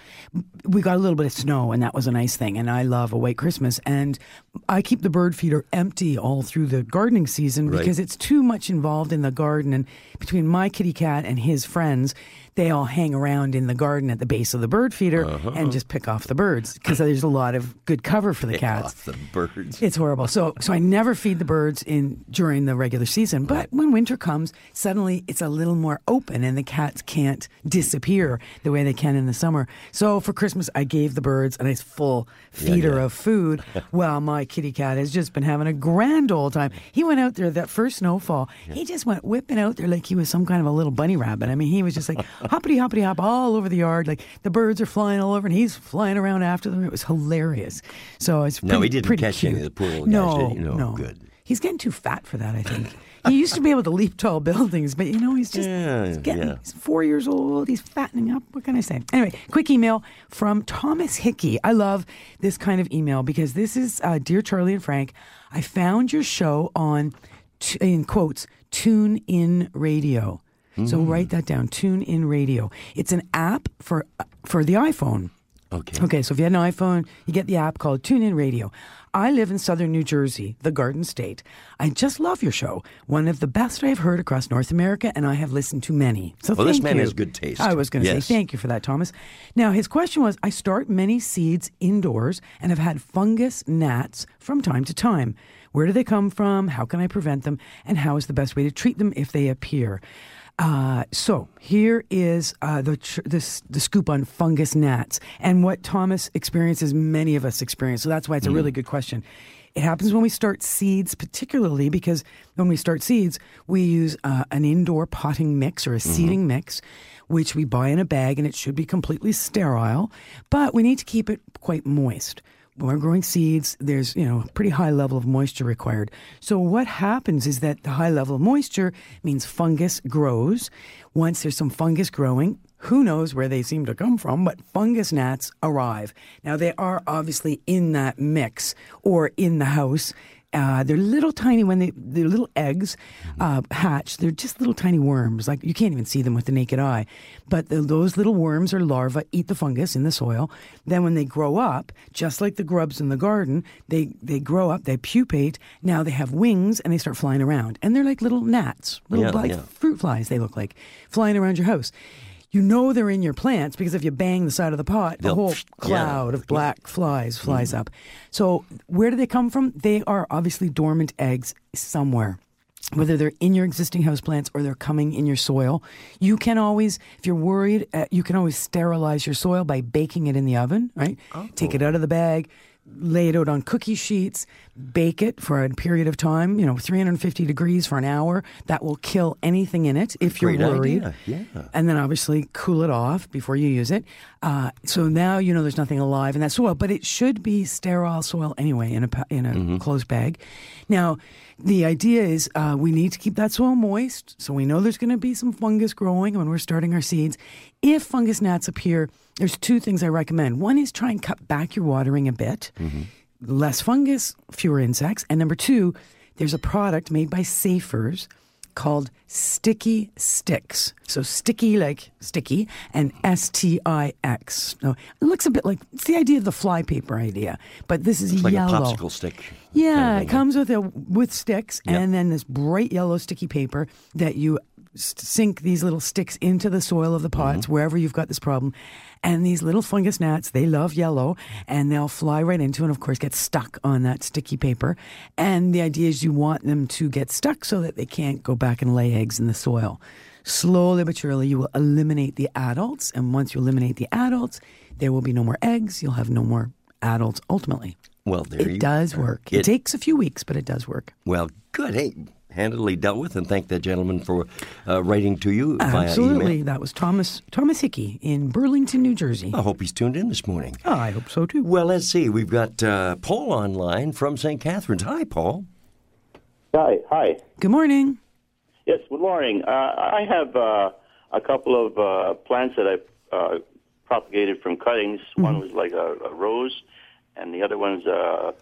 we 0.66 0.82
got 0.82 0.98
a 0.98 1.00
little 1.00 1.16
bit 1.16 1.26
of 1.26 1.32
snow, 1.32 1.72
and 1.72 1.82
that 1.84 1.94
was 1.94 2.06
a 2.06 2.12
nice 2.12 2.36
thing. 2.36 2.58
And 2.58 2.70
I 2.70 2.84
love 2.84 3.14
a 3.14 3.18
white 3.18 3.38
Christmas. 3.38 3.80
And 3.86 4.20
I 4.68 4.82
keep 4.82 5.04
the 5.04 5.10
bird 5.10 5.38
feeder 5.38 5.64
empty 5.72 6.18
all 6.18 6.42
through 6.44 6.68
the 6.68 6.84
gardening 6.84 7.28
season 7.28 7.70
Right. 7.70 7.80
because 7.80 7.98
it's 7.98 8.18
too 8.18 8.44
much 8.44 8.70
involved 8.70 9.14
in 9.14 9.22
the 9.22 9.32
garden. 9.32 9.72
And 9.72 9.86
between 10.20 10.46
my 10.48 10.68
kitty 10.68 10.92
cat 10.92 11.24
and 11.26 11.40
his 11.40 11.64
friends, 11.64 12.14
they 12.56 12.70
all 12.70 12.84
hang 12.86 13.14
around 13.16 13.56
in 13.56 13.68
the 13.68 13.74
garden 13.74 14.10
at 14.10 14.20
the 14.20 14.26
base 14.26 14.54
of 14.54 14.60
the 14.62 14.68
bird 14.68 14.94
feeder 14.94 15.26
Uh-huh. 15.26 15.52
and 15.56 15.72
just 15.72 15.88
pick 15.88 16.08
off 16.08 16.28
the 16.28 16.36
birds 16.36 16.74
because 16.74 16.98
there's 16.98 17.24
a 17.24 17.28
lot 17.28 17.56
of 17.56 17.86
good 17.86 18.04
cover 18.04 18.34
for 18.34 18.46
the 18.46 18.58
cats. 18.58 18.88
Off 18.88 19.06
the 19.06 19.16
birds. 19.32 19.82
It's 19.82 19.96
horrible. 19.96 20.28
So 20.28 20.54
so 20.60 20.74
I 20.74 20.80
never 20.80 21.16
feed 21.16 21.40
the 21.40 21.46
birds 21.46 21.82
in 21.84 22.26
during 22.30 22.66
the 22.66 22.76
regular 22.76 23.06
season. 23.06 23.46
But 23.46 23.68
when 23.72 23.92
winter 23.92 24.18
comes, 24.18 24.52
suddenly 24.74 25.24
it's 25.28 25.42
a 25.42 25.48
little 25.50 25.76
more 25.76 26.02
open 26.08 26.44
and 26.44 26.58
the 26.58 26.64
cats 26.64 27.02
can't 27.02 27.48
disappear 27.66 28.40
the 28.64 28.72
way 28.72 28.84
they 28.84 28.94
can 28.94 29.16
in 29.16 29.26
the 29.28 29.34
summer. 29.34 29.68
So 29.92 30.20
for 30.20 30.34
Christmas 30.34 30.70
I 30.76 30.84
gave 30.84 31.16
the 31.16 31.22
birds 31.22 31.56
a 31.60 31.64
nice 31.64 31.82
full 31.82 32.28
feeder 32.52 32.96
yeah. 32.96 33.04
of 33.04 33.14
food. 33.14 33.64
well, 33.92 34.22
my 34.22 34.46
kitty 34.46 34.72
cat 34.72 34.98
has 34.98 35.12
just 35.12 35.34
been 35.34 35.44
having 35.44 35.68
a 35.68 35.74
grand 35.74 36.32
old 36.32 36.54
time. 36.54 36.72
He 36.92 37.04
went 37.04 37.20
out 37.20 37.36
there 37.36 37.50
that 37.50 37.70
first 37.70 37.98
snowfall. 37.98 38.50
He 38.70 38.86
just 38.86 39.06
went 39.06 39.24
whipping 39.24 39.58
out 39.58 39.78
there 39.78 39.88
like 39.88 40.06
he 40.06 40.16
was 40.16 40.30
some 40.30 40.46
kind 40.46 40.60
of 40.62 40.68
a 40.68 40.72
little 40.72 40.92
bunny 40.92 41.16
rabbit. 41.16 41.50
I 41.50 41.56
mean, 41.56 41.70
he 41.70 41.84
was 41.84 41.94
just 41.94 42.10
like, 42.10 42.24
hoppity 42.26 42.78
hoppity 42.78 43.02
hop 43.02 43.20
all 43.20 43.56
over 43.56 43.70
the 43.70 43.78
yard. 43.78 44.08
Like 44.08 44.22
the 44.44 44.50
birds 44.50 44.82
are 44.82 44.86
flying 44.86 45.20
all 45.20 45.34
over, 45.34 45.48
and 45.48 45.56
he's 45.56 45.76
flying 45.76 46.18
around 46.18 46.44
after 46.44 46.70
them. 46.70 46.84
It 46.84 46.92
was 46.92 47.04
hilarious. 47.04 47.82
So 48.20 48.44
it's 48.44 48.62
No, 48.62 48.82
he 48.82 48.90
didn't 48.90 49.18
catch 49.18 49.40
cute. 49.40 49.54
any 49.54 49.62
of 49.62 49.66
the 49.66 49.72
poor 49.72 49.88
little 49.88 50.06
guys, 50.06 50.12
no? 50.12 50.54
No, 50.54 50.74
no, 50.76 50.94
good. 50.94 51.20
He's 51.52 51.60
getting 51.60 51.78
too 51.78 51.92
fat 51.92 52.26
for 52.26 52.38
that. 52.38 52.56
I 52.56 52.64
think 52.64 52.88
he 53.28 53.38
used 53.38 53.54
to 53.56 53.62
be 53.62 53.70
able 53.72 53.84
to 53.84 53.90
leap 53.90 54.16
tall 54.18 54.40
buildings, 54.40 54.96
but 54.96 55.06
you 55.08 55.20
know 55.20 55.36
he's 55.36 55.52
just 55.52 55.68
Yeah, 55.68 56.06
he's 56.08 56.18
getting. 56.18 56.48
yeah. 56.48 56.56
He's 56.64 56.72
four 56.72 57.04
years 57.04 57.28
old. 57.28 57.68
He's 57.68 57.82
fattening 57.82 58.32
up. 58.32 58.44
What 58.54 58.64
can 58.64 58.76
I 58.78 58.82
say? 58.82 59.02
Anyway, 59.12 59.34
quick 59.52 59.70
email 59.70 60.02
from 60.30 60.64
Thomas 60.64 61.18
Hickey. 61.18 61.60
I 61.64 61.74
love 61.74 62.06
this 62.40 62.58
kind 62.58 62.80
of 62.80 62.90
email 62.92 63.22
because 63.22 63.54
this 63.54 63.76
is 63.76 64.00
uh, 64.04 64.18
dear 64.18 64.42
Charlie 64.42 64.74
and 64.74 64.84
Frank. 64.84 65.14
I 65.52 65.62
found 65.62 66.14
your 66.14 66.24
show 66.24 66.72
on 66.76 67.14
t- 67.60 67.78
in 67.82 68.06
quotes 68.06 68.48
Tune 68.72 69.18
In 69.28 69.70
Radio. 69.74 70.40
So 70.86 70.98
Mm. 70.98 71.10
write 71.10 71.30
that 71.32 71.46
down. 71.46 71.68
TuneIn 71.68 72.28
Radio. 72.30 72.72
It's 72.96 73.12
an 73.12 73.24
app 73.34 73.68
for 73.80 74.06
for 74.46 74.64
the 74.64 74.74
iPhone. 74.76 75.30
Okay. 75.74 76.04
Okay, 76.04 76.22
so 76.22 76.34
if 76.34 76.40
you 76.40 76.44
had 76.46 76.54
an 76.54 76.60
iPhone, 76.72 77.06
you 77.26 77.34
get 77.34 77.46
the 77.48 77.56
app 77.58 77.78
called 77.78 78.02
TuneIn 78.04 78.36
Radio. 78.36 78.72
I 79.14 79.30
live 79.32 79.52
in 79.52 79.58
southern 79.60 79.92
New 79.92 80.06
Jersey, 80.06 80.56
the 80.62 80.72
Garden 80.72 81.04
State. 81.04 81.44
I 81.82 81.90
just 81.90 82.18
love 82.22 82.42
your 82.42 82.54
show. 82.54 82.82
One 83.08 83.28
of 83.28 83.42
the 83.42 83.48
best 83.48 83.84
I've 83.84 84.00
heard 84.00 84.22
across 84.22 84.50
North 84.50 84.72
America, 84.72 85.12
and 85.16 85.28
I 85.28 85.34
have 85.34 85.52
listened 85.52 85.84
to 85.84 85.94
many. 85.94 86.34
So 86.42 86.54
Well, 86.54 86.66
this 86.66 86.82
man 86.82 86.96
you. 86.96 87.02
has 87.02 87.12
good 87.12 87.34
taste. 87.34 87.60
I 87.60 87.74
was 87.74 87.90
going 87.90 88.06
to 88.06 88.10
Yes. 88.14 88.26
say 88.28 88.36
thank 88.36 88.54
you 88.54 88.60
for 88.60 88.68
that, 88.68 88.84
Thomas. 88.84 89.12
Now, 89.54 89.74
his 89.74 89.90
question 89.90 90.24
was 90.24 90.38
I 90.44 90.50
start 90.50 90.90
many 90.90 91.20
seeds 91.20 91.72
indoors 91.82 92.40
and 92.62 92.72
have 92.72 92.80
had 92.80 93.02
fungus 93.02 93.66
gnats 93.68 94.26
from 94.40 94.62
time 94.62 94.86
to 94.86 94.94
time. 94.94 95.36
Where 95.74 95.86
do 95.88 95.92
they 95.92 96.06
come 96.06 96.30
from? 96.30 96.70
How 96.70 96.86
can 96.86 97.02
I 97.02 97.08
prevent 97.08 97.44
them? 97.44 97.58
And 97.86 97.98
how 97.98 98.16
is 98.16 98.28
the 98.28 98.34
best 98.34 98.56
way 98.56 98.64
to 98.64 98.72
treat 98.72 98.98
them 98.98 99.12
if 99.18 99.34
they 99.34 99.50
appear? 99.50 100.00
Uh, 100.62 101.06
so 101.12 101.48
here 101.60 102.06
is 102.12 102.54
uh, 102.62 102.84
the, 102.84 102.96
tr- 102.96 103.22
this, 103.26 103.64
the 103.68 103.80
scoop 103.80 104.12
on 104.12 104.24
fungus 104.24 104.76
gnats 104.76 105.20
and 105.40 105.64
what 105.64 105.82
Thomas 105.82 106.30
experiences, 106.36 106.94
many 106.94 107.36
of 107.36 107.44
us 107.44 107.64
experience. 107.64 108.04
So 108.04 108.10
that's 108.10 108.30
why 108.30 108.38
it's 108.38 108.46
a 108.46 108.52
really 108.52 108.70
good 108.70 108.86
question. 108.86 109.24
It 109.74 109.82
happens 109.82 110.14
when 110.14 110.22
we 110.22 110.30
start 110.30 110.62
seeds, 110.62 111.16
particularly 111.16 111.90
because 111.90 112.24
when 112.56 112.68
we 112.68 112.76
start 112.76 113.02
seeds, 113.02 113.40
we 113.66 113.82
use 113.82 114.16
uh, 114.24 114.44
an 114.52 114.64
indoor 114.64 115.08
potting 115.08 115.58
mix 115.58 115.88
or 115.88 115.96
a 115.96 116.00
seeding 116.00 116.46
mix, 116.46 116.80
which 117.26 117.56
we 117.56 117.66
buy 117.66 117.88
in 117.88 117.98
a 117.98 118.06
bag 118.06 118.38
and 118.38 118.48
it 118.48 118.54
should 118.54 118.76
be 118.76 118.86
completely 118.86 119.32
sterile, 119.32 120.12
but 120.52 120.76
we 120.76 120.84
need 120.84 121.00
to 121.00 121.06
keep 121.06 121.28
it 121.28 121.42
quite 121.60 121.88
moist 121.88 122.44
when 122.76 122.88
we're 122.88 122.98
growing 122.98 123.24
seeds, 123.24 123.76
there's 123.80 124.16
you 124.16 124.26
know 124.26 124.44
pretty 124.54 124.70
high 124.70 124.92
level 124.92 125.18
of 125.18 125.26
moisture 125.26 125.66
required. 125.66 126.12
So 126.40 126.58
what 126.58 126.88
happens 126.88 127.46
is 127.48 127.60
that 127.60 127.84
the 127.84 127.92
high 127.92 128.10
level 128.10 128.36
of 128.36 128.42
moisture 128.42 128.94
means 129.24 129.46
fungus 129.46 130.00
grows. 130.08 130.70
Once 131.14 131.42
there's 131.44 131.58
some 131.58 131.70
fungus 131.70 132.10
growing, 132.10 132.60
who 132.78 133.04
knows 133.04 133.36
where 133.36 133.48
they 133.48 133.62
seem 133.62 133.86
to 133.86 133.96
come 133.96 134.18
from, 134.18 134.46
but 134.46 134.62
fungus 134.62 135.12
gnats 135.12 135.52
arrive. 135.62 136.14
Now 136.44 136.58
they 136.58 136.74
are 136.78 137.04
obviously 137.06 137.62
in 137.68 137.92
that 137.92 138.18
mix 138.18 138.74
or 139.04 139.32
in 139.38 139.60
the 139.60 139.66
house. 139.66 140.14
Uh, 140.54 140.84
they're 140.84 140.98
little 140.98 141.32
tiny 141.32 141.64
when 141.64 141.80
they 141.80 141.92
they're 141.96 142.28
little 142.28 142.50
eggs 142.58 142.98
uh, 143.40 143.62
hatch. 143.72 144.18
They're 144.18 144.32
just 144.32 144.60
little 144.60 144.74
tiny 144.74 145.00
worms. 145.00 145.48
Like 145.48 145.64
you 145.64 145.74
can't 145.74 145.94
even 145.94 146.06
see 146.06 146.22
them 146.22 146.34
with 146.34 146.44
the 146.46 146.52
naked 146.52 146.78
eye, 146.78 147.06
but 147.48 147.70
the, 147.70 147.82
those 147.82 148.18
little 148.18 148.36
worms 148.36 148.74
or 148.74 148.82
larvae 148.82 149.22
eat 149.32 149.48
the 149.48 149.56
fungus 149.56 149.96
in 149.96 150.04
the 150.04 150.12
soil. 150.12 150.52
Then 150.86 151.04
when 151.04 151.14
they 151.14 151.24
grow 151.24 151.58
up, 151.58 151.94
just 152.12 152.42
like 152.42 152.58
the 152.58 152.66
grubs 152.66 153.00
in 153.00 153.08
the 153.08 153.16
garden, 153.18 153.64
they 153.88 154.10
they 154.22 154.40
grow 154.42 154.70
up. 154.72 154.84
They 154.84 154.98
pupate. 154.98 155.58
Now 155.82 156.04
they 156.04 156.12
have 156.12 156.34
wings 156.34 156.82
and 156.82 156.92
they 156.92 156.98
start 156.98 157.16
flying 157.16 157.42
around, 157.42 157.80
and 157.82 157.96
they're 157.96 158.04
like 158.04 158.22
little 158.22 158.42
gnats, 158.42 159.00
little 159.10 159.26
Yeah, 159.28 159.32
like 159.32 159.52
yeah. 159.52 159.62
fruit 159.62 160.00
flies. 160.02 160.28
They 160.28 160.40
look 160.40 160.58
like 160.58 160.76
flying 161.10 161.38
around 161.38 161.58
your 161.60 161.68
house. 161.68 161.94
You 162.52 162.62
know 162.62 162.92
they're 162.92 163.10
in 163.10 163.22
your 163.24 163.34
plants 163.34 163.76
because 163.78 163.94
if 163.94 164.04
you 164.04 164.12
bang 164.12 164.44
the 164.46 164.52
side 164.52 164.74
of 164.74 164.78
the 164.78 164.84
pot, 164.84 165.18
They'll- 165.20 165.36
whole 165.36 165.50
yeah. 165.52 165.56
cloud 165.80 166.34
of 166.34 166.46
black 166.48 166.86
flies 166.86 167.38
flies 167.38 167.74
up. 167.74 167.90
So 168.30 168.66
where 168.88 169.10
do 169.10 169.16
they 169.16 169.28
come 169.28 169.50
from? 169.50 169.72
They 169.76 170.04
are 170.06 170.28
obviously 170.30 170.70
dormant 170.70 171.14
eggs 171.18 171.54
somewhere. 171.74 172.40
Whether 172.94 173.16
they're 173.16 173.32
in 173.40 173.54
your 173.54 173.64
existing 173.64 174.04
houseplants 174.04 174.50
or 174.54 174.64
they're 174.64 174.76
coming 174.76 175.14
in 175.14 175.26
your 175.26 175.38
soil, 175.38 175.82
you 176.20 176.36
can 176.36 176.58
always, 176.58 177.00
if 177.20 177.26
you're 177.26 177.36
worried, 177.36 177.88
uh, 177.94 178.06
you 178.12 178.22
can 178.22 178.36
always 178.36 178.58
sterilize 178.58 179.26
your 179.26 179.36
soil 179.36 179.64
by 179.64 179.80
baking 179.80 180.28
it 180.28 180.36
in 180.36 180.44
the 180.44 180.58
oven. 180.58 180.92
Right? 180.94 181.18
Take 181.56 181.74
it 181.74 181.82
out 181.82 181.96
of 181.96 182.02
the 182.02 182.08
bag, 182.08 182.50
lay 183.00 183.30
it 183.30 183.36
out 183.36 183.48
on 183.48 183.62
cookie 183.62 183.96
sheets, 183.96 184.46
bake 184.94 185.22
it 185.22 185.40
for 185.40 185.64
a 185.64 185.70
period 185.70 186.08
of 186.08 186.18
time. 186.18 186.60
You 186.60 186.66
know, 186.66 186.78
350 186.78 187.46
degrees 187.46 187.86
for 187.88 187.98
an 187.98 188.04
hour. 188.04 188.44
That 188.66 188.84
will 188.84 188.98
kill 188.98 189.38
anything 189.44 189.86
in 189.86 189.96
it 189.98 190.16
if 190.20 190.42
you're 190.42 190.56
Great 190.56 190.68
worried 190.68 191.04
idea, 191.06 191.46
yeah. 191.56 191.68
and 191.74 191.88
then 191.88 191.98
obviously 191.98 192.50
cool 192.54 192.82
it 192.84 192.90
off 192.90 193.30
before 193.32 193.56
you 193.56 193.68
use 193.68 193.92
it. 193.92 194.04
Uh, 194.42 194.72
so 194.86 195.08
now 195.08 195.38
you 195.38 195.54
know 195.54 195.62
there's 195.62 195.78
nothing 195.78 196.00
alive 196.00 196.36
in 196.36 196.42
that 196.42 196.52
soil, 196.52 196.74
but 196.76 196.90
it 196.92 197.06
should 197.06 197.42
be 197.44 197.64
sterile 197.66 198.22
soil 198.24 198.54
anyway 198.58 198.92
in 198.92 199.04
a 199.04 199.10
in 199.30 199.46
a 199.46 199.52
Mm-hmm. 199.52 199.78
closed 199.78 200.08
bag. 200.08 200.40
Now, 200.90 201.18
the 201.60 201.86
idea 201.86 202.24
is 202.24 202.50
uh, 202.56 202.76
we 202.78 202.92
need 202.92 203.12
to 203.14 203.20
keep 203.20 203.36
that 203.36 203.52
soil 203.52 203.76
moist, 203.76 204.36
so 204.42 204.54
we 204.54 204.66
know 204.66 204.80
there's 204.80 204.98
going 204.98 205.12
to 205.12 205.18
be 205.18 205.34
some 205.36 205.54
fungus 205.54 205.94
growing 205.94 206.38
when 206.38 206.50
we're 206.50 206.58
starting 206.58 206.94
our 206.94 207.02
seeds. 207.02 207.38
If 207.82 208.04
fungus 208.04 208.42
gnats 208.42 208.68
appear, 208.68 209.10
there's 209.42 209.58
two 209.58 209.80
things 209.80 210.04
I 210.04 210.08
recommend. 210.08 210.62
One 210.62 210.78
is 210.78 210.92
try 210.92 211.10
and 211.10 211.22
cut 211.22 211.48
back 211.48 211.76
your 211.76 211.84
watering 211.86 212.28
a 212.28 212.32
bit. 212.32 212.72
Mm-hmm. 212.80 213.02
Less 213.42 213.82
fungus, 213.82 214.36
fewer 214.52 214.80
insects. 214.80 215.26
And 215.30 215.40
number 215.40 215.56
two, 215.56 215.96
there's 216.38 216.54
a 216.54 216.60
product 216.60 217.10
made 217.10 217.30
by 217.32 217.42
Safers 217.42 218.28
called 218.76 219.10
Sticky 219.28 220.12
Stix. 220.16 220.94
So 221.08 221.22
sticky 221.24 221.78
like 221.78 222.12
sticky 222.22 222.70
and 222.94 223.12
S 223.24 223.50
T 223.50 223.80
I 223.86 224.14
X. 224.24 224.76
No, 224.82 224.92
it 224.92 225.26
looks 225.26 225.46
a 225.46 225.52
bit 225.52 225.66
like 225.66 225.80
it's 225.92 226.06
the 226.06 226.16
idea 226.16 226.38
of 226.38 226.46
the 226.46 226.52
flypaper 226.52 227.20
idea, 227.20 227.58
but 227.88 228.04
this 228.06 228.22
is 228.22 228.32
It's 228.32 228.44
like 228.44 228.54
yellow. 228.54 228.78
a 228.78 228.82
popsicle 228.96 229.12
stick. 229.12 229.44
Yeah, 229.74 229.96
kind 229.96 230.18
of 230.18 230.22
it 230.24 230.30
comes 230.30 230.56
with 230.56 230.70
a 230.70 230.80
with 230.82 231.34
sticks 231.34 231.82
Yep. 231.86 232.00
and 232.00 232.14
then 232.14 232.30
this 232.30 232.44
bright 232.46 232.94
yellow 232.94 233.18
sticky 233.18 233.48
paper 233.48 233.88
that 234.16 234.36
you 234.36 234.58
sink 234.96 235.62
these 235.62 235.84
little 235.84 236.00
sticks 236.00 236.36
into 236.38 236.70
the 236.70 236.82
soil 236.82 237.16
of 237.16 237.22
the 237.22 237.30
pots 237.30 237.62
Mm-hmm. 237.64 237.72
wherever 237.72 237.98
you've 237.98 238.14
got 238.14 238.28
this 238.28 238.40
problem. 238.40 238.74
And 239.24 239.46
these 239.46 239.62
little 239.62 239.82
fungus 239.82 240.20
gnats, 240.20 240.50
they 240.52 240.66
love 240.66 240.94
yellow 240.96 241.38
and 241.68 241.92
they'll 241.92 242.08
fly 242.08 242.42
right 242.42 242.60
into 242.60 242.82
it 242.82 242.86
and 242.86 242.92
of 242.92 243.00
course 243.00 243.20
get 243.20 243.36
stuck 243.36 243.78
on 243.84 244.04
that 244.04 244.24
sticky 244.24 244.58
paper. 244.58 244.98
And 245.38 245.74
the 245.76 245.82
idea 245.82 246.10
is 246.10 246.24
you 246.24 246.32
want 246.34 246.64
them 246.66 246.88
to 246.88 247.08
get 247.10 247.30
stuck 247.32 247.64
so 247.64 247.82
that 247.82 247.96
they 247.96 248.06
can't 248.06 248.42
go 248.44 248.56
back 248.56 248.82
and 248.82 248.96
lay 248.96 249.14
eggs 249.14 249.40
in 249.40 249.48
the 249.48 249.54
soil. 249.54 250.02
Slowly 250.44 251.04
but 251.04 251.18
surely 251.18 251.48
you 251.48 251.60
will 251.60 251.70
eliminate 251.76 252.36
the 252.36 252.50
adults 252.56 253.12
and 253.12 253.34
once 253.34 253.54
you 253.54 253.62
eliminate 253.62 253.98
the 253.98 254.08
adults, 254.12 254.60
there 254.98 255.12
will 255.12 255.22
be 255.22 255.34
no 255.34 255.44
more 255.44 255.58
eggs, 255.62 256.02
you'll 256.02 256.14
have 256.14 256.30
no 256.32 256.44
more 256.44 256.72
adults 257.04 257.40
ultimately. 257.50 257.96
Well, 258.26 258.44
there 258.44 258.68
you 258.68 258.76
It 258.76 258.82
does 258.82 259.16
work. 259.16 259.42
It, 259.54 259.60
It- 259.60 259.64
takes 259.66 259.94
a 259.94 259.98
few 260.00 260.16
weeks, 260.16 260.44
but 260.44 260.56
it 260.58 260.66
does 260.66 260.88
work. 260.88 261.14
Well, 261.26 261.50
good. 261.74 261.94
Hey, 261.94 262.14
handily 262.52 262.96
dealt 262.96 263.18
with, 263.18 263.36
and 263.36 263.48
thank 263.48 263.68
that 263.70 263.80
gentleman 263.80 264.20
for 264.20 264.46
uh, 264.88 265.04
writing 265.04 265.38
to 265.40 265.52
you 265.52 265.78
via 265.78 266.08
Absolutely. 266.08 266.56
email. 266.56 266.66
That 266.66 266.80
was 266.80 266.94
Thomas 266.94 267.42
Thomas 267.52 267.82
Hickey 267.82 268.20
in 268.22 268.50
Burlington, 268.50 269.02
New 269.02 269.16
Jersey. 269.16 269.52
I 269.54 269.62
hope 269.62 269.82
he's 269.82 269.92
tuned 269.92 270.16
in 270.16 270.30
this 270.30 270.46
morning. 270.48 270.78
Oh, 270.86 270.94
I 270.94 271.12
hope 271.12 271.30
so 271.30 271.46
too. 271.46 271.64
Well, 271.64 271.86
let's 271.86 272.08
see. 272.08 272.30
We've 272.30 272.50
got 272.50 272.82
uh, 272.84 273.16
Paul 273.18 273.52
online 273.54 274.12
from 274.12 274.38
St. 274.38 274.60
Catharines. 274.62 275.04
Hi, 275.04 275.24
Paul. 275.24 275.66
Hi, 276.74 276.98
hi. 277.10 277.38
Good 277.60 277.72
morning. 277.72 278.18
Yes, 278.86 279.00
good 279.10 279.20
morning. 279.20 279.64
Uh, 279.68 279.72
I 279.72 280.26
have 280.28 280.56
uh, 280.56 280.92
a 281.32 281.42
couple 281.42 281.86
of 281.86 281.98
uh, 281.98 282.34
plants 282.36 282.76
that 282.78 282.88
I 282.88 283.36
uh, 283.36 283.60
propagated 284.06 284.62
from 284.62 284.78
cuttings. 284.78 285.22
One 285.36 285.60
was 285.60 285.72
like 285.72 285.92
a, 285.92 286.16
a 286.26 286.34
rose, 286.34 286.82
and 287.36 287.54
the 287.54 287.62
other 287.64 287.78
one's 287.78 288.06
a 288.06 288.54